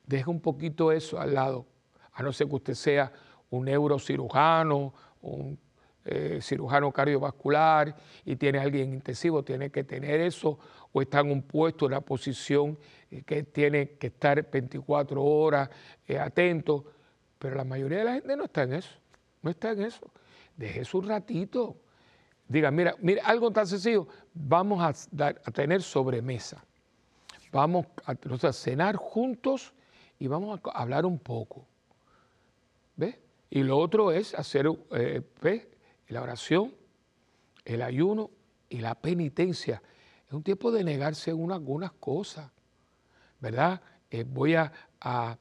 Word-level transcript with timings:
deja 0.06 0.30
un 0.30 0.42
poquito 0.42 0.92
eso 0.92 1.22
al 1.22 1.34
lado, 1.34 1.66
a 2.12 2.22
no 2.22 2.34
ser 2.34 2.50
que 2.50 2.56
usted 2.56 2.74
sea 2.74 3.14
un 3.50 3.64
neurocirujano, 3.64 4.94
un 5.22 5.58
eh, 6.04 6.40
cirujano 6.42 6.92
cardiovascular 6.92 7.96
y 8.26 8.36
tiene 8.36 8.60
alguien 8.60 8.94
intensivo, 8.94 9.42
tiene 9.42 9.70
que 9.70 9.86
tener 9.86 10.20
eso, 10.20 10.60
o 10.92 11.02
está 11.02 11.22
en 11.22 11.32
un 11.32 11.44
puesto, 11.44 11.86
en 11.86 11.94
una 11.94 12.02
posición 12.02 12.78
eh, 13.10 13.24
que 13.26 13.44
tiene 13.44 13.92
que 13.92 14.08
estar 14.08 14.52
24 14.52 15.24
horas 15.24 15.70
eh, 16.06 16.20
atento, 16.20 16.84
pero 17.40 17.56
la 17.56 17.64
mayoría 17.64 18.00
de 18.00 18.04
la 18.04 18.14
gente 18.16 18.36
no 18.36 18.44
está 18.44 18.64
en 18.64 18.74
eso. 18.74 19.03
No 19.44 19.52
está 19.52 19.72
en 19.72 19.84
eso. 19.84 20.10
Deje 20.58 20.82
un 20.98 21.08
ratito. 21.08 21.78
Diga, 22.48 22.72
mira, 22.72 22.96
mira, 23.00 23.24
algo 23.26 23.52
tan 23.52 23.68
sencillo. 23.68 24.08
Vamos 24.34 24.82
a, 24.82 25.28
a 25.28 25.52
tener 25.52 25.84
sobremesa. 25.84 26.64
Vamos 27.54 27.86
a, 28.06 28.52
cenar 28.52 28.96
juntos 28.96 29.74
y 30.18 30.26
vamos 30.26 30.60
a 30.66 30.82
hablar 30.82 31.06
un 31.06 31.20
poco. 31.20 31.68
¿Ves? 32.96 33.16
Y 33.52 33.62
lo 33.62 33.78
otro 33.78 34.12
es 34.12 34.34
hacer 34.34 34.66
eh, 34.92 35.22
la 36.08 36.24
oración, 36.24 36.74
el 37.64 37.84
ayuno 37.84 38.32
y 38.70 38.80
la 38.80 38.96
penitencia. 38.96 39.84
Es 40.26 40.34
un 40.34 40.42
tiempo 40.42 40.72
de 40.72 40.84
negarse 40.84 41.30
en 41.30 41.52
algunas 41.52 41.92
cosas, 41.92 42.50
¿verdad? 43.40 43.80
Eh, 44.10 44.26
voy 44.28 44.56
a, 44.56 44.72
a, 45.00 45.38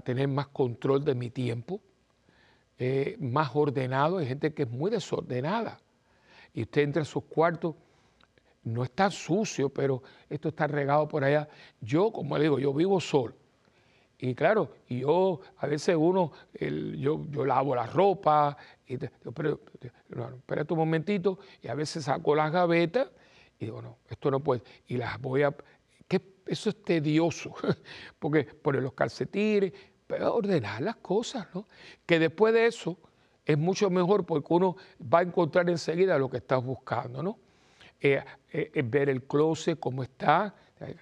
tener 0.00 0.26
más 0.26 0.48
control 0.48 1.04
de 1.04 1.14
mi 1.14 1.30
tiempo 1.30 1.80
eh, 2.82 3.16
más 3.20 3.50
ordenado, 3.54 4.18
hay 4.18 4.26
gente 4.26 4.52
que 4.52 4.64
es 4.64 4.70
muy 4.70 4.90
desordenada. 4.90 5.80
Y 6.52 6.62
usted 6.62 6.82
entra 6.82 7.02
a 7.02 7.04
sus 7.04 7.24
cuartos, 7.24 7.74
no 8.64 8.84
está 8.84 9.10
sucio, 9.10 9.68
pero 9.68 10.02
esto 10.28 10.48
está 10.48 10.66
regado 10.66 11.08
por 11.08 11.24
allá. 11.24 11.48
Yo, 11.80 12.12
como 12.12 12.36
le 12.36 12.44
digo, 12.44 12.58
yo 12.58 12.72
vivo 12.72 13.00
solo. 13.00 13.34
Y 14.18 14.34
claro, 14.34 14.70
yo, 14.88 15.40
a 15.56 15.66
veces 15.66 15.96
uno, 15.98 16.30
yo, 16.60 17.26
yo 17.28 17.44
lavo 17.44 17.74
la 17.74 17.86
ropa, 17.86 18.56
pero, 19.34 19.60
no, 20.10 20.28
espérate 20.28 20.72
un 20.72 20.78
momentito, 20.78 21.40
y 21.60 21.66
a 21.68 21.74
veces 21.74 22.04
saco 22.04 22.36
las 22.36 22.52
gavetas 22.52 23.08
y 23.58 23.64
digo, 23.64 23.82
no, 23.82 23.98
esto 24.08 24.30
no 24.30 24.40
puede. 24.40 24.62
Y 24.86 24.96
las 24.96 25.20
voy 25.20 25.42
a. 25.42 25.54
Que 26.06 26.20
eso 26.46 26.70
es 26.70 26.82
tedioso, 26.84 27.54
porque 28.18 28.44
poner 28.44 28.82
los 28.82 28.92
calcetines, 28.92 29.72
ordenar 30.20 30.82
las 30.82 30.96
cosas, 30.96 31.46
¿no? 31.54 31.66
Que 32.06 32.18
después 32.18 32.52
de 32.54 32.66
eso 32.66 32.98
es 33.44 33.58
mucho 33.58 33.90
mejor 33.90 34.24
porque 34.24 34.54
uno 34.54 34.76
va 35.02 35.20
a 35.20 35.22
encontrar 35.22 35.68
enseguida 35.68 36.18
lo 36.18 36.30
que 36.30 36.38
estás 36.38 36.62
buscando, 36.62 37.22
¿no? 37.22 37.38
Eh, 38.00 38.22
eh, 38.50 38.82
ver 38.84 39.08
el 39.08 39.22
closet, 39.24 39.78
cómo 39.78 40.02
está, 40.02 40.54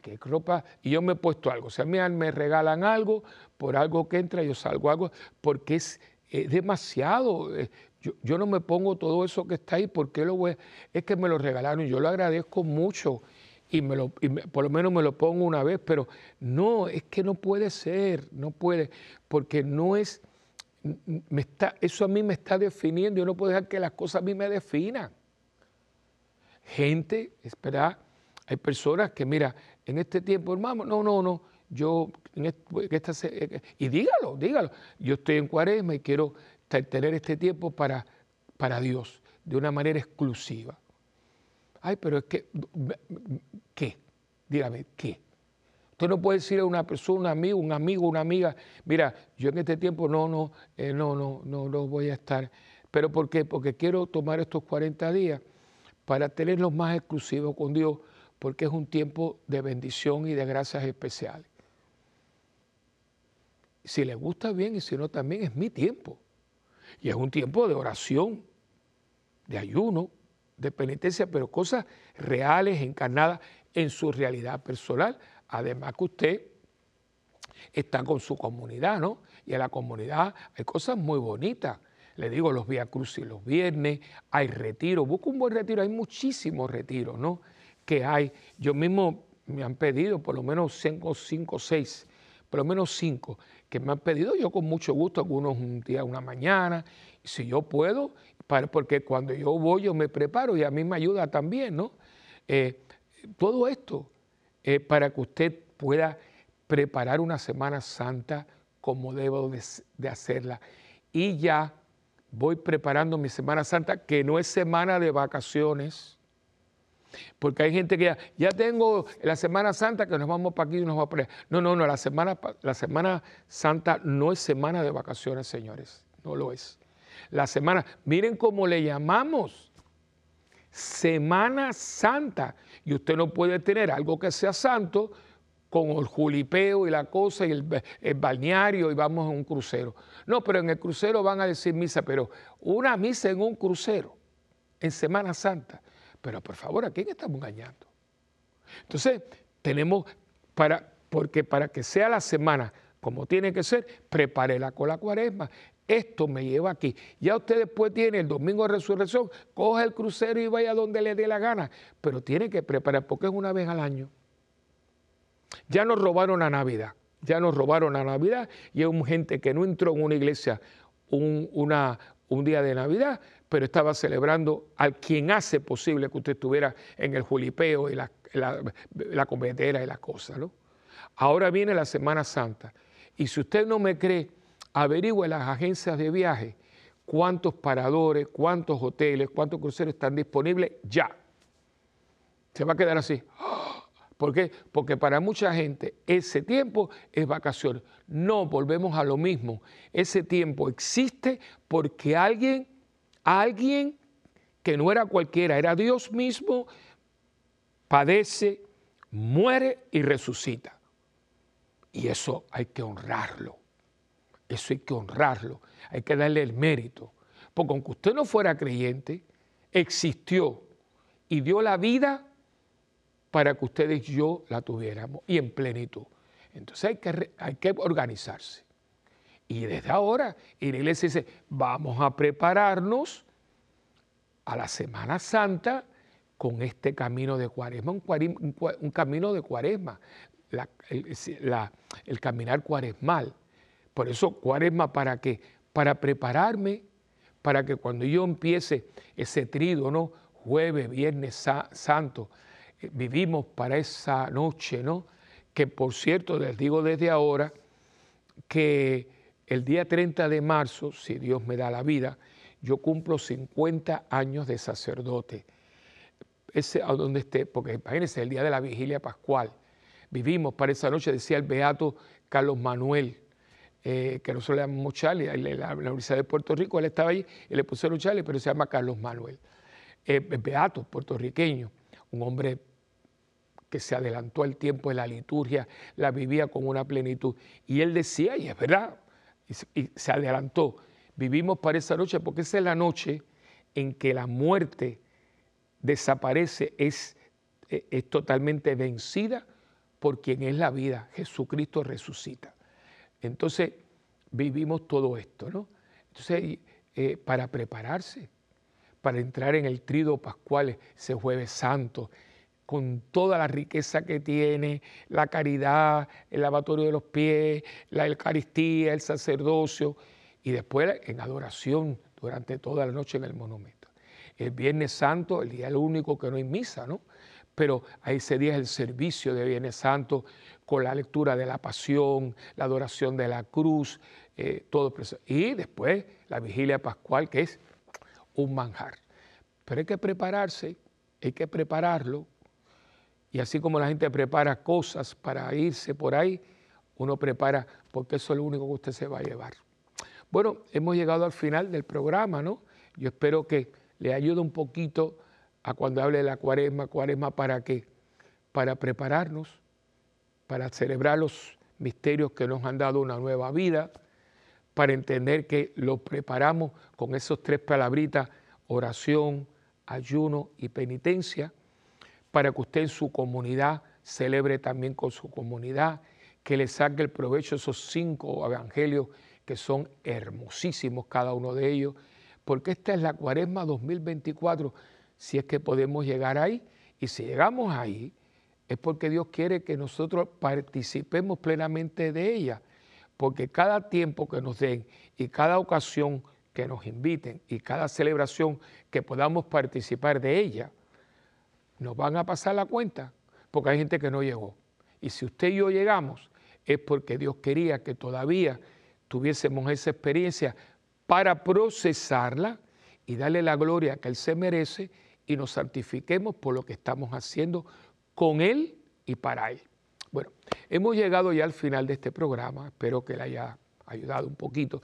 qué 0.02 0.18
ropa, 0.20 0.62
y 0.82 0.90
yo 0.90 1.00
me 1.00 1.14
he 1.14 1.16
puesto 1.16 1.50
algo. 1.50 1.70
Si 1.70 1.80
a 1.80 1.84
mí 1.84 1.98
me 2.10 2.30
regalan 2.30 2.84
algo, 2.84 3.22
por 3.56 3.76
algo 3.76 4.08
que 4.08 4.18
entra, 4.18 4.42
yo 4.42 4.54
salgo 4.54 4.90
algo, 4.90 5.10
porque 5.40 5.76
es, 5.76 6.00
demasiado. 6.28 7.56
Eh, 7.56 7.70
yo, 8.00 8.38
no 8.38 8.46
me 8.46 8.60
pongo 8.60 8.96
todo 8.96 9.24
eso 9.24 9.46
que 9.46 9.54
está 9.54 9.76
ahí, 9.76 9.86
porque 9.86 10.24
lo 10.24 10.36
voy 10.36 10.56
Es 10.92 11.04
que 11.04 11.16
me 11.16 11.28
lo 11.28 11.36
regalaron 11.38 11.84
y 11.84 11.88
yo 11.88 12.00
lo 12.00 12.08
agradezco 12.08 12.64
mucho 12.64 13.22
y, 13.70 13.82
me 13.82 13.96
lo, 13.96 14.08
por 14.08 14.64
lo 14.64 14.70
menos 14.70 14.92
me 14.92 15.02
lo 15.02 15.16
pongo 15.16 15.44
una 15.44 15.62
vez, 15.62 15.80
pero 15.84 16.08
no, 16.40 16.88
es 16.88 17.04
que 17.04 17.22
no 17.22 17.34
puede 17.34 17.70
ser, 17.70 18.28
no 18.32 18.50
puede, 18.50 18.90
porque 19.28 19.62
no 19.62 19.96
es, 19.96 20.20
me 20.82 21.42
está, 21.42 21.74
eso 21.80 22.04
a 22.04 22.08
mí 22.08 22.22
me 22.22 22.34
está 22.34 22.58
definiendo, 22.58 23.18
yo 23.18 23.26
no 23.26 23.36
puedo 23.36 23.50
dejar 23.50 23.68
que 23.68 23.78
las 23.78 23.92
cosas 23.92 24.22
a 24.22 24.24
mí 24.24 24.34
me 24.34 24.48
definan. 24.48 25.12
Gente, 26.64 27.34
espera, 27.42 27.98
hay 28.46 28.56
personas 28.56 29.12
que, 29.12 29.24
mira, 29.24 29.54
en 29.84 29.98
este 29.98 30.20
tiempo, 30.20 30.52
hermano, 30.52 30.84
no, 30.84 31.02
no, 31.02 31.22
no, 31.22 31.42
yo, 31.68 32.10
en 32.34 32.46
esta, 32.90 33.12
y 33.78 33.88
dígalo, 33.88 34.36
dígalo, 34.36 34.70
yo 34.98 35.14
estoy 35.14 35.36
en 35.36 35.46
cuaresma 35.46 35.94
y 35.94 36.00
quiero 36.00 36.34
tener 36.68 37.14
este 37.14 37.36
tiempo 37.36 37.70
para, 37.70 38.04
para 38.56 38.80
Dios, 38.80 39.22
de 39.44 39.56
una 39.56 39.70
manera 39.70 39.98
exclusiva. 39.98 40.78
Ay, 41.80 41.96
pero 41.96 42.18
es 42.18 42.24
que, 42.24 42.48
¿qué? 43.74 43.96
Dígame, 44.48 44.86
¿qué? 44.96 45.20
Usted 45.92 46.08
no 46.08 46.20
puede 46.20 46.38
decirle 46.38 46.62
a 46.62 46.66
una 46.66 46.86
persona, 46.86 47.20
un 47.20 47.26
amigo, 47.26 47.58
un 47.58 47.72
amigo, 47.72 48.08
una 48.08 48.20
amiga, 48.20 48.56
mira, 48.84 49.14
yo 49.36 49.50
en 49.50 49.58
este 49.58 49.76
tiempo 49.76 50.08
no, 50.08 50.28
no, 50.28 50.52
eh, 50.76 50.92
no, 50.92 51.14
no, 51.14 51.42
no, 51.44 51.68
no 51.68 51.86
voy 51.86 52.10
a 52.10 52.14
estar. 52.14 52.50
¿Pero 52.90 53.12
por 53.12 53.28
qué? 53.28 53.44
Porque 53.44 53.76
quiero 53.76 54.06
tomar 54.06 54.40
estos 54.40 54.62
40 54.64 55.12
días 55.12 55.40
para 56.04 56.28
tenerlos 56.28 56.72
más 56.72 56.96
exclusivos 56.96 57.54
con 57.54 57.72
Dios, 57.72 57.98
porque 58.38 58.64
es 58.64 58.70
un 58.70 58.86
tiempo 58.86 59.40
de 59.46 59.60
bendición 59.60 60.26
y 60.26 60.34
de 60.34 60.44
gracias 60.46 60.84
especiales. 60.84 61.46
Si 63.84 64.04
le 64.04 64.14
gusta 64.14 64.52
bien 64.52 64.76
y 64.76 64.80
si 64.80 64.96
no 64.96 65.08
también 65.08 65.44
es 65.44 65.54
mi 65.54 65.70
tiempo. 65.70 66.18
Y 67.00 67.10
es 67.10 67.14
un 67.14 67.30
tiempo 67.30 67.68
de 67.68 67.74
oración, 67.74 68.42
de 69.46 69.58
ayuno, 69.58 70.10
de 70.60 70.70
penitencia, 70.70 71.26
pero 71.26 71.48
cosas 71.48 71.86
reales, 72.16 72.82
encarnadas 72.82 73.40
en 73.74 73.90
su 73.90 74.12
realidad 74.12 74.62
personal. 74.62 75.18
Además 75.48 75.94
que 75.96 76.04
usted 76.04 76.42
está 77.72 78.04
con 78.04 78.20
su 78.20 78.36
comunidad, 78.36 79.00
¿no? 79.00 79.22
Y 79.46 79.54
en 79.54 79.60
la 79.60 79.68
comunidad 79.70 80.34
hay 80.54 80.64
cosas 80.64 80.96
muy 80.96 81.18
bonitas. 81.18 81.78
Le 82.16 82.28
digo, 82.28 82.52
los 82.52 82.66
Vía 82.66 82.86
Crucis 82.86 83.24
los 83.24 83.42
viernes, 83.44 84.00
hay 84.30 84.48
retiro, 84.48 85.06
busco 85.06 85.30
un 85.30 85.38
buen 85.38 85.54
retiro, 85.54 85.80
hay 85.80 85.88
muchísimos 85.88 86.70
retiros, 86.70 87.18
¿no? 87.18 87.40
Que 87.86 88.04
hay. 88.04 88.30
Yo 88.58 88.74
mismo 88.74 89.24
me 89.46 89.64
han 89.64 89.76
pedido 89.76 90.22
por 90.22 90.34
lo 90.34 90.42
menos 90.42 90.78
cinco, 90.78 91.14
cinco, 91.14 91.58
seis, 91.58 92.06
por 92.50 92.58
lo 92.58 92.64
menos 92.64 92.94
cinco, 92.94 93.38
que 93.70 93.80
me 93.80 93.92
han 93.92 94.00
pedido 94.00 94.36
yo 94.36 94.50
con 94.50 94.66
mucho 94.66 94.92
gusto, 94.92 95.22
algunos 95.22 95.56
un 95.56 95.80
día, 95.80 96.04
una 96.04 96.20
mañana, 96.20 96.84
si 97.24 97.46
yo 97.46 97.62
puedo, 97.62 98.12
porque 98.70 99.02
cuando 99.02 99.32
yo 99.32 99.58
voy 99.58 99.82
yo 99.82 99.94
me 99.94 100.08
preparo 100.08 100.56
y 100.56 100.64
a 100.64 100.70
mí 100.70 100.84
me 100.84 100.96
ayuda 100.96 101.28
también, 101.28 101.76
¿no? 101.76 101.92
Eh, 102.48 102.82
todo 103.38 103.68
esto 103.68 104.10
para 104.88 105.10
que 105.10 105.20
usted 105.20 105.58
pueda 105.76 106.18
preparar 106.66 107.20
una 107.20 107.38
Semana 107.38 107.80
Santa 107.80 108.46
como 108.80 109.12
debo 109.12 109.50
de, 109.50 110.08
hacerla. 110.08 110.60
Y 111.12 111.36
ya 111.36 111.74
voy 112.30 112.56
preparando 112.56 113.18
mi 113.18 113.28
Semana 113.28 113.64
Santa, 113.64 114.04
que 114.04 114.22
no 114.22 114.38
es 114.38 114.46
semana 114.46 115.00
de 115.00 115.10
vacaciones, 115.10 116.16
porque 117.38 117.64
hay 117.64 117.72
gente 117.72 117.96
que 117.98 118.04
ya, 118.04 118.18
ya 118.36 118.50
tengo 118.50 119.06
la 119.22 119.36
Semana 119.36 119.72
Santa 119.72 120.06
que 120.06 120.18
nos 120.18 120.28
vamos 120.28 120.52
para 120.54 120.68
aquí 120.68 120.78
y 120.78 120.84
nos 120.84 120.96
vamos 120.96 121.08
para 121.08 121.24
allá. 121.24 121.32
No, 121.48 121.60
no, 121.60 121.76
no, 121.76 121.86
la 121.86 121.96
semana, 121.96 122.38
la 122.62 122.74
semana 122.74 123.22
Santa 123.48 124.00
no 124.04 124.32
es 124.32 124.38
semana 124.38 124.82
de 124.82 124.90
vacaciones, 124.90 125.46
señores, 125.46 126.04
no 126.24 126.36
lo 126.36 126.52
es 126.52 126.80
la 127.30 127.46
semana. 127.46 127.84
Miren 128.04 128.36
cómo 128.36 128.66
le 128.66 128.82
llamamos. 128.82 129.72
Semana 130.70 131.72
Santa. 131.72 132.54
Y 132.84 132.94
usted 132.94 133.16
no 133.16 133.32
puede 133.32 133.58
tener 133.58 133.90
algo 133.90 134.18
que 134.18 134.30
sea 134.30 134.52
santo 134.52 135.10
con 135.68 135.90
el 135.90 136.04
julipeo 136.04 136.86
y 136.86 136.90
la 136.90 137.04
cosa 137.04 137.46
y 137.46 137.52
el, 137.52 138.16
balneario 138.16 138.90
y 138.90 138.94
vamos 138.94 139.26
a 139.26 139.30
un 139.30 139.44
crucero. 139.44 139.94
No, 140.26 140.42
pero 140.42 140.58
en 140.58 140.70
el 140.70 140.78
crucero 140.78 141.22
van 141.22 141.40
a 141.40 141.46
decir 141.46 141.74
misa, 141.74 142.02
pero 142.02 142.30
una 142.60 142.96
misa 142.96 143.30
en 143.30 143.40
un 143.40 143.54
crucero, 143.54 144.16
en 144.80 144.90
Semana 144.90 145.32
Santa. 145.34 145.80
Pero 146.20 146.40
por 146.40 146.56
favor, 146.56 146.84
¿a 146.84 146.90
quién 146.90 147.08
estamos 147.08 147.36
engañando? 147.36 147.86
Entonces, 148.82 149.22
tenemos 149.62 150.04
para, 150.54 150.92
porque 151.08 151.44
para 151.44 151.68
que 151.68 151.82
sea 151.82 152.08
la 152.08 152.20
semana 152.20 152.72
como 153.00 153.24
tiene 153.24 153.50
que 153.54 153.62
ser, 153.62 153.86
prepárela 154.10 154.72
con 154.72 154.88
la 154.88 154.98
cuaresma 154.98 155.50
esto 155.90 156.28
me 156.28 156.44
lleva 156.44 156.70
aquí. 156.70 156.94
Ya 157.18 157.36
usted 157.36 157.58
después 157.58 157.92
tiene 157.92 158.20
el 158.20 158.28
domingo 158.28 158.62
de 158.62 158.74
resurrección, 158.74 159.28
coge 159.54 159.82
el 159.82 159.92
crucero 159.92 160.40
y 160.40 160.46
vaya 160.46 160.72
donde 160.72 161.02
le 161.02 161.16
dé 161.16 161.26
la 161.26 161.38
gana, 161.38 161.70
pero 162.00 162.22
tiene 162.22 162.48
que 162.48 162.62
preparar 162.62 163.06
porque 163.06 163.26
es 163.26 163.32
una 163.32 163.52
vez 163.52 163.68
al 163.68 163.80
año. 163.80 164.08
Ya 165.68 165.84
nos 165.84 166.00
robaron 166.00 166.42
a 166.42 166.50
Navidad, 166.50 166.92
ya 167.22 167.40
nos 167.40 167.56
robaron 167.56 167.96
a 167.96 168.04
Navidad 168.04 168.48
y 168.72 168.84
hay 168.84 169.02
gente 169.04 169.40
que 169.40 169.52
no 169.52 169.64
entró 169.64 169.92
en 169.94 170.02
una 170.04 170.14
iglesia 170.14 170.60
un, 171.10 171.50
un 172.28 172.44
día 172.44 172.62
de 172.62 172.74
Navidad, 172.76 173.20
pero 173.50 173.66
estaba 173.66 173.92
celebrando 173.92 174.68
al 174.76 174.96
quien 174.96 175.30
hace 175.30 175.60
posible 175.60 176.08
que 176.08 176.16
usted 176.16 176.32
estuviera 176.32 176.74
en 176.96 177.14
el 177.14 177.22
julipeo 177.22 177.90
y 177.90 177.94
la, 177.94 178.10
la, 178.32 178.62
y 178.94 179.86
las 179.86 179.98
cosas. 179.98 180.38
¿no? 180.38 180.50
Ahora 181.16 181.50
viene 181.50 181.74
la 181.74 181.84
Semana 181.84 182.24
Santa 182.24 182.72
y 183.16 183.26
si 183.26 183.40
usted 183.40 183.66
no 183.66 183.78
me 183.78 183.98
cree, 183.98 184.30
averigüe 184.72 185.28
las 185.28 185.46
agencias 185.46 185.98
de 185.98 186.10
viaje 186.10 186.56
cuántos 187.04 187.54
paradores, 187.54 188.28
cuántos 188.28 188.80
hoteles, 188.80 189.28
cuántos 189.30 189.60
cruceros 189.60 189.94
están 189.94 190.14
disponibles 190.14 190.70
ya. 190.84 191.10
Se 192.54 192.64
va 192.64 192.74
a 192.74 192.76
quedar 192.76 192.96
así. 192.96 193.20
¿Por 194.16 194.32
qué? 194.32 194.52
Porque 194.70 194.96
para 194.96 195.18
mucha 195.18 195.52
gente 195.52 195.94
ese 196.06 196.42
tiempo 196.42 196.88
es 197.10 197.26
vacaciones. 197.26 197.82
No, 198.06 198.46
volvemos 198.46 198.96
a 198.96 199.02
lo 199.02 199.16
mismo. 199.16 199.60
Ese 199.92 200.22
tiempo 200.22 200.68
existe 200.68 201.40
porque 201.66 202.16
alguien, 202.16 202.68
alguien 203.24 203.98
que 204.62 204.76
no 204.76 204.92
era 204.92 205.06
cualquiera, 205.06 205.58
era 205.58 205.74
Dios 205.74 206.12
mismo, 206.12 206.66
padece, 207.88 208.62
muere 209.10 209.86
y 209.90 210.02
resucita. 210.02 210.78
Y 211.92 212.08
eso 212.08 212.44
hay 212.50 212.66
que 212.66 212.82
honrarlo. 212.82 213.58
Eso 214.48 214.72
hay 214.72 214.80
que 214.80 214.94
honrarlo, 214.94 215.60
hay 215.90 216.02
que 216.02 216.16
darle 216.16 216.42
el 216.42 216.52
mérito. 216.52 217.12
Porque 217.54 217.72
aunque 217.72 217.92
usted 217.92 218.14
no 218.14 218.24
fuera 218.24 218.56
creyente, 218.56 219.24
existió 219.72 220.62
y 221.28 221.40
dio 221.40 221.62
la 221.62 221.76
vida 221.76 222.26
para 223.30 223.54
que 223.54 223.64
ustedes 223.64 224.08
y 224.08 224.14
yo 224.14 224.44
la 224.48 224.60
tuviéramos 224.60 225.22
y 225.26 225.38
en 225.38 225.52
plenitud. 225.52 226.04
Entonces 226.52 226.84
hay 226.84 226.96
que, 226.96 227.32
hay 227.38 227.54
que 227.56 227.74
organizarse. 227.76 228.64
Y 229.50 229.66
desde 229.66 229.90
ahora, 229.90 230.36
y 230.60 230.70
la 230.70 230.78
iglesia 230.78 231.08
dice, 231.08 231.26
vamos 231.48 232.00
a 232.00 232.14
prepararnos 232.14 233.24
a 234.44 234.56
la 234.56 234.68
Semana 234.68 235.18
Santa 235.18 235.84
con 236.38 236.62
este 236.62 236.94
camino 236.94 237.36
de 237.36 237.48
cuaresma, 237.48 237.90
un, 237.90 238.90
camino 238.92 239.32
de 239.32 239.42
cuaresma, 239.42 239.98
el 242.06 242.20
caminar 242.20 242.62
cuaresmal. 242.62 243.34
Por 243.92 244.06
eso, 244.06 244.30
cuaresma, 244.30 244.92
¿para 244.92 245.20
qué? 245.20 245.40
Para 245.72 245.96
prepararme, 245.96 246.84
para 247.42 247.64
que 247.64 247.74
cuando 247.74 248.04
yo 248.04 248.22
empiece 248.22 248.86
ese 249.16 249.46
trido, 249.46 249.90
¿no? 249.90 250.12
Jueves, 250.32 250.88
viernes 250.88 251.44
santo, 251.72 252.30
eh, 252.80 252.88
vivimos 252.92 253.46
para 253.46 253.78
esa 253.78 254.30
noche, 254.30 254.80
¿no? 254.84 255.08
Que 255.52 255.66
por 255.66 255.92
cierto, 255.92 256.38
les 256.38 256.56
digo 256.56 256.84
desde 256.84 257.10
ahora, 257.10 257.52
que 258.46 259.19
el 259.50 259.64
día 259.64 259.84
30 259.84 260.28
de 260.28 260.40
marzo, 260.40 260.92
si 260.92 261.18
Dios 261.18 261.44
me 261.44 261.56
da 261.56 261.72
la 261.72 261.82
vida, 261.82 262.16
yo 262.62 262.76
cumplo 262.76 263.18
50 263.18 264.06
años 264.08 264.46
de 264.46 264.56
sacerdote. 264.56 265.44
Ese 266.52 266.80
a 266.82 266.92
donde 266.92 267.20
esté, 267.20 267.46
porque 267.46 267.74
imagínense, 267.74 268.22
el 268.22 268.28
día 268.28 268.44
de 268.44 268.50
la 268.50 268.60
vigilia 268.60 269.00
pascual, 269.00 269.52
vivimos 270.08 270.54
para 270.54 270.70
esa 270.70 270.88
noche, 270.88 271.10
decía 271.10 271.36
el 271.36 271.42
beato 271.42 271.96
Carlos 272.28 272.58
Manuel, 272.58 273.18
eh, 273.82 274.20
que 274.22 274.32
nosotros 274.32 274.56
le 274.56 274.62
llamamos 274.62 274.94
Charlie, 274.94 275.26
la, 275.26 275.56
la, 275.56 275.74
Universidad 275.74 276.18
de 276.18 276.24
Puerto 276.24 276.54
Rico, 276.54 276.78
él 276.78 276.84
estaba 276.84 277.10
allí 277.10 277.26
y 277.48 277.54
le 277.56 277.64
pusieron 277.64 277.98
Charlie, 277.98 278.22
pero 278.22 278.38
se 278.38 278.50
llama 278.50 278.68
Carlos 278.68 278.98
Manuel. 278.98 279.40
Eh, 280.06 280.20
beato, 280.20 280.84
puertorriqueño, 280.84 281.72
un 282.12 282.22
hombre 282.22 282.58
que 283.68 283.80
se 283.80 283.96
adelantó 283.96 284.44
al 284.44 284.56
tiempo 284.56 284.90
de 284.90 284.94
la 284.94 285.08
liturgia, 285.08 285.66
la 285.96 286.12
vivía 286.12 286.46
con 286.46 286.68
una 286.68 286.84
plenitud. 286.84 287.34
Y 287.66 287.80
él 287.80 287.94
decía, 287.94 288.36
y 288.36 288.48
es 288.48 288.56
verdad, 288.56 288.96
y 289.74 289.90
se 289.94 290.12
adelantó, 290.12 290.76
vivimos 291.16 291.58
para 291.58 291.78
esa 291.78 291.96
noche 291.96 292.20
porque 292.20 292.42
esa 292.42 292.58
es 292.58 292.64
la 292.64 292.74
noche 292.74 293.22
en 293.74 293.94
que 293.94 294.14
la 294.14 294.26
muerte 294.26 295.00
desaparece, 295.80 296.74
es, 296.78 297.16
eh, 297.68 297.86
es 297.90 298.08
totalmente 298.08 298.74
vencida 298.74 299.46
por 299.98 300.20
quien 300.20 300.42
es 300.42 300.56
la 300.56 300.70
vida, 300.70 301.08
Jesucristo 301.12 301.82
resucita. 301.82 302.54
Entonces 303.20 303.72
vivimos 304.30 304.86
todo 304.86 305.16
esto, 305.16 305.50
¿no? 305.50 305.68
Entonces, 306.08 306.58
eh, 306.94 307.16
para 307.16 307.48
prepararse, 307.48 308.28
para 309.00 309.20
entrar 309.20 309.54
en 309.54 309.64
el 309.64 309.82
trido 309.82 310.18
pascual 310.18 310.78
ese 310.96 311.14
jueves 311.14 311.50
santo, 311.50 312.10
con 312.70 313.02
toda 313.10 313.36
la 313.36 313.48
riqueza 313.48 314.02
que 314.02 314.20
tiene, 314.20 314.80
la 315.08 315.26
caridad, 315.26 316.06
el 316.30 316.42
lavatorio 316.42 316.84
de 316.84 316.92
los 316.92 317.02
pies, 317.02 317.64
la 317.88 318.06
Eucaristía, 318.06 318.92
el 318.92 319.00
sacerdocio, 319.00 319.96
y 320.44 320.52
después 320.52 321.00
en 321.02 321.20
adoración 321.20 321.98
durante 322.20 322.58
toda 322.58 322.86
la 322.86 322.92
noche 322.92 323.18
en 323.18 323.24
el 323.24 323.34
monumento. 323.34 323.88
El 324.36 324.52
Viernes 324.52 324.92
Santo, 324.92 325.42
el 325.42 325.48
día 325.48 325.76
único 325.76 326.16
que 326.16 326.30
no 326.30 326.36
hay 326.36 326.44
misa, 326.44 326.86
¿no? 326.86 327.00
Pero 327.56 327.82
ese 328.06 328.38
día 328.38 328.52
es 328.52 328.58
el 328.58 328.66
servicio 328.68 329.34
de 329.34 329.46
Viernes 329.46 329.74
Santo 329.74 330.24
con 330.64 330.84
la 330.84 330.94
lectura 330.94 331.34
de 331.34 331.46
la 331.46 331.58
pasión, 331.58 332.36
la 332.54 332.66
adoración 332.66 333.16
de 333.16 333.26
la 333.26 333.42
cruz, 333.42 333.98
eh, 334.36 334.64
todo 334.70 334.94
Y 335.26 335.54
después 335.54 336.04
la 336.28 336.38
vigilia 336.38 336.78
pascual, 336.78 337.28
que 337.28 337.40
es 337.40 337.58
un 338.36 338.54
manjar. 338.54 338.94
Pero 339.64 339.80
hay 339.80 339.86
que 339.86 339.98
prepararse, 339.98 340.76
hay 341.20 341.32
que 341.32 341.48
prepararlo. 341.48 342.28
Y 343.32 343.40
así 343.40 343.60
como 343.60 343.78
la 343.78 343.88
gente 343.88 344.10
prepara 344.10 344.62
cosas 344.62 345.14
para 345.14 345.54
irse 345.54 345.94
por 345.94 346.14
ahí, 346.14 346.40
uno 346.96 347.16
prepara 347.16 347.66
porque 347.90 348.16
eso 348.16 348.32
es 348.32 348.38
lo 348.38 348.44
único 348.44 348.66
que 348.66 348.72
usted 348.72 348.92
se 348.92 349.06
va 349.06 349.18
a 349.18 349.22
llevar. 349.22 349.54
Bueno, 350.30 350.58
hemos 350.72 350.96
llegado 350.96 351.24
al 351.24 351.32
final 351.32 351.72
del 351.72 351.84
programa, 351.84 352.42
¿no? 352.42 352.62
Yo 352.96 353.08
espero 353.08 353.46
que 353.46 353.72
le 353.98 354.14
ayude 354.14 354.40
un 354.40 354.50
poquito 354.50 355.16
a 355.62 355.74
cuando 355.74 356.02
hable 356.02 356.18
de 356.18 356.24
la 356.24 356.36
cuaresma, 356.36 356.86
cuaresma 356.86 357.30
para 357.30 357.62
qué? 357.62 357.86
Para 358.52 358.76
prepararnos, 358.76 359.60
para 360.46 360.68
celebrar 360.68 361.18
los 361.18 361.58
misterios 361.78 362.32
que 362.32 362.46
nos 362.46 362.64
han 362.64 362.78
dado 362.78 363.00
una 363.00 363.18
nueva 363.18 363.50
vida, 363.50 363.90
para 364.74 364.92
entender 364.92 365.46
que 365.46 365.72
lo 365.76 365.98
preparamos 365.98 366.72
con 366.96 367.14
esos 367.14 367.42
tres 367.42 367.60
palabritas, 367.60 368.28
oración, 368.66 369.46
ayuno 369.86 370.50
y 370.58 370.68
penitencia, 370.68 371.52
para 372.30 372.52
que 372.52 372.60
usted 372.60 372.82
en 372.82 372.88
su 372.88 373.10
comunidad 373.10 373.82
celebre 374.02 374.58
también 374.58 374.94
con 374.94 375.10
su 375.10 375.30
comunidad, 375.30 376.00
que 376.42 376.56
le 376.56 376.66
saque 376.68 377.02
el 377.02 377.10
provecho 377.10 377.56
esos 377.56 377.90
cinco 377.90 378.44
evangelios 378.46 379.08
que 379.44 379.56
son 379.56 379.88
hermosísimos 380.04 381.06
cada 381.06 381.34
uno 381.34 381.54
de 381.54 381.70
ellos, 381.70 381.94
porque 382.44 382.72
esta 382.72 382.94
es 382.94 383.00
la 383.00 383.14
cuaresma 383.14 383.64
2024, 383.64 384.72
si 385.16 385.38
es 385.38 385.44
que 385.44 385.60
podemos 385.60 386.06
llegar 386.06 386.38
ahí, 386.38 386.62
y 386.98 387.08
si 387.08 387.24
llegamos 387.24 387.74
ahí, 387.74 388.12
es 388.68 388.78
porque 388.78 389.10
Dios 389.10 389.28
quiere 389.32 389.62
que 389.64 389.76
nosotros 389.76 390.28
participemos 390.38 391.38
plenamente 391.38 392.12
de 392.12 392.34
ella, 392.34 392.62
porque 393.16 393.48
cada 393.48 393.88
tiempo 393.88 394.28
que 394.28 394.40
nos 394.40 394.58
den 394.58 394.86
y 395.16 395.28
cada 395.28 395.58
ocasión 395.58 396.22
que 396.52 396.66
nos 396.66 396.86
inviten 396.86 397.42
y 397.48 397.60
cada 397.60 397.88
celebración 397.88 398.58
que 398.90 399.02
podamos 399.02 399.46
participar 399.46 400.20
de 400.20 400.38
ella, 400.38 400.70
nos 401.80 401.96
van 401.96 402.16
a 402.16 402.24
pasar 402.24 402.54
la 402.54 402.66
cuenta, 402.66 403.12
porque 403.50 403.70
hay 403.70 403.78
gente 403.78 403.98
que 403.98 404.10
no 404.10 404.22
llegó. 404.22 404.54
Y 405.00 405.10
si 405.10 405.24
usted 405.24 405.48
y 405.48 405.56
yo 405.56 405.70
llegamos, 405.70 406.30
es 406.64 406.78
porque 406.78 407.18
Dios 407.18 407.36
quería 407.42 407.82
que 407.82 407.94
todavía 407.94 408.60
tuviésemos 409.08 409.70
esa 409.72 409.90
experiencia 409.90 410.54
para 411.06 411.42
procesarla 411.42 412.60
y 413.06 413.16
darle 413.16 413.42
la 413.42 413.56
gloria 413.56 413.96
que 413.96 414.08
Él 414.08 414.14
se 414.14 414.36
merece 414.36 414.90
y 415.26 415.36
nos 415.36 415.52
santifiquemos 415.52 416.36
por 416.36 416.54
lo 416.54 416.62
que 416.62 416.74
estamos 416.74 417.10
haciendo 417.12 417.64
con 418.14 418.40
Él 418.40 418.78
y 419.06 419.16
para 419.16 419.50
Él. 419.50 419.60
Bueno, 420.12 420.30
hemos 420.68 420.94
llegado 420.94 421.32
ya 421.32 421.44
al 421.44 421.52
final 421.52 421.86
de 421.86 421.94
este 421.94 422.12
programa, 422.12 422.66
espero 422.66 423.04
que 423.04 423.16
le 423.16 423.22
haya 423.22 423.58
ayudado 423.86 424.26
un 424.26 424.36
poquito. 424.36 424.82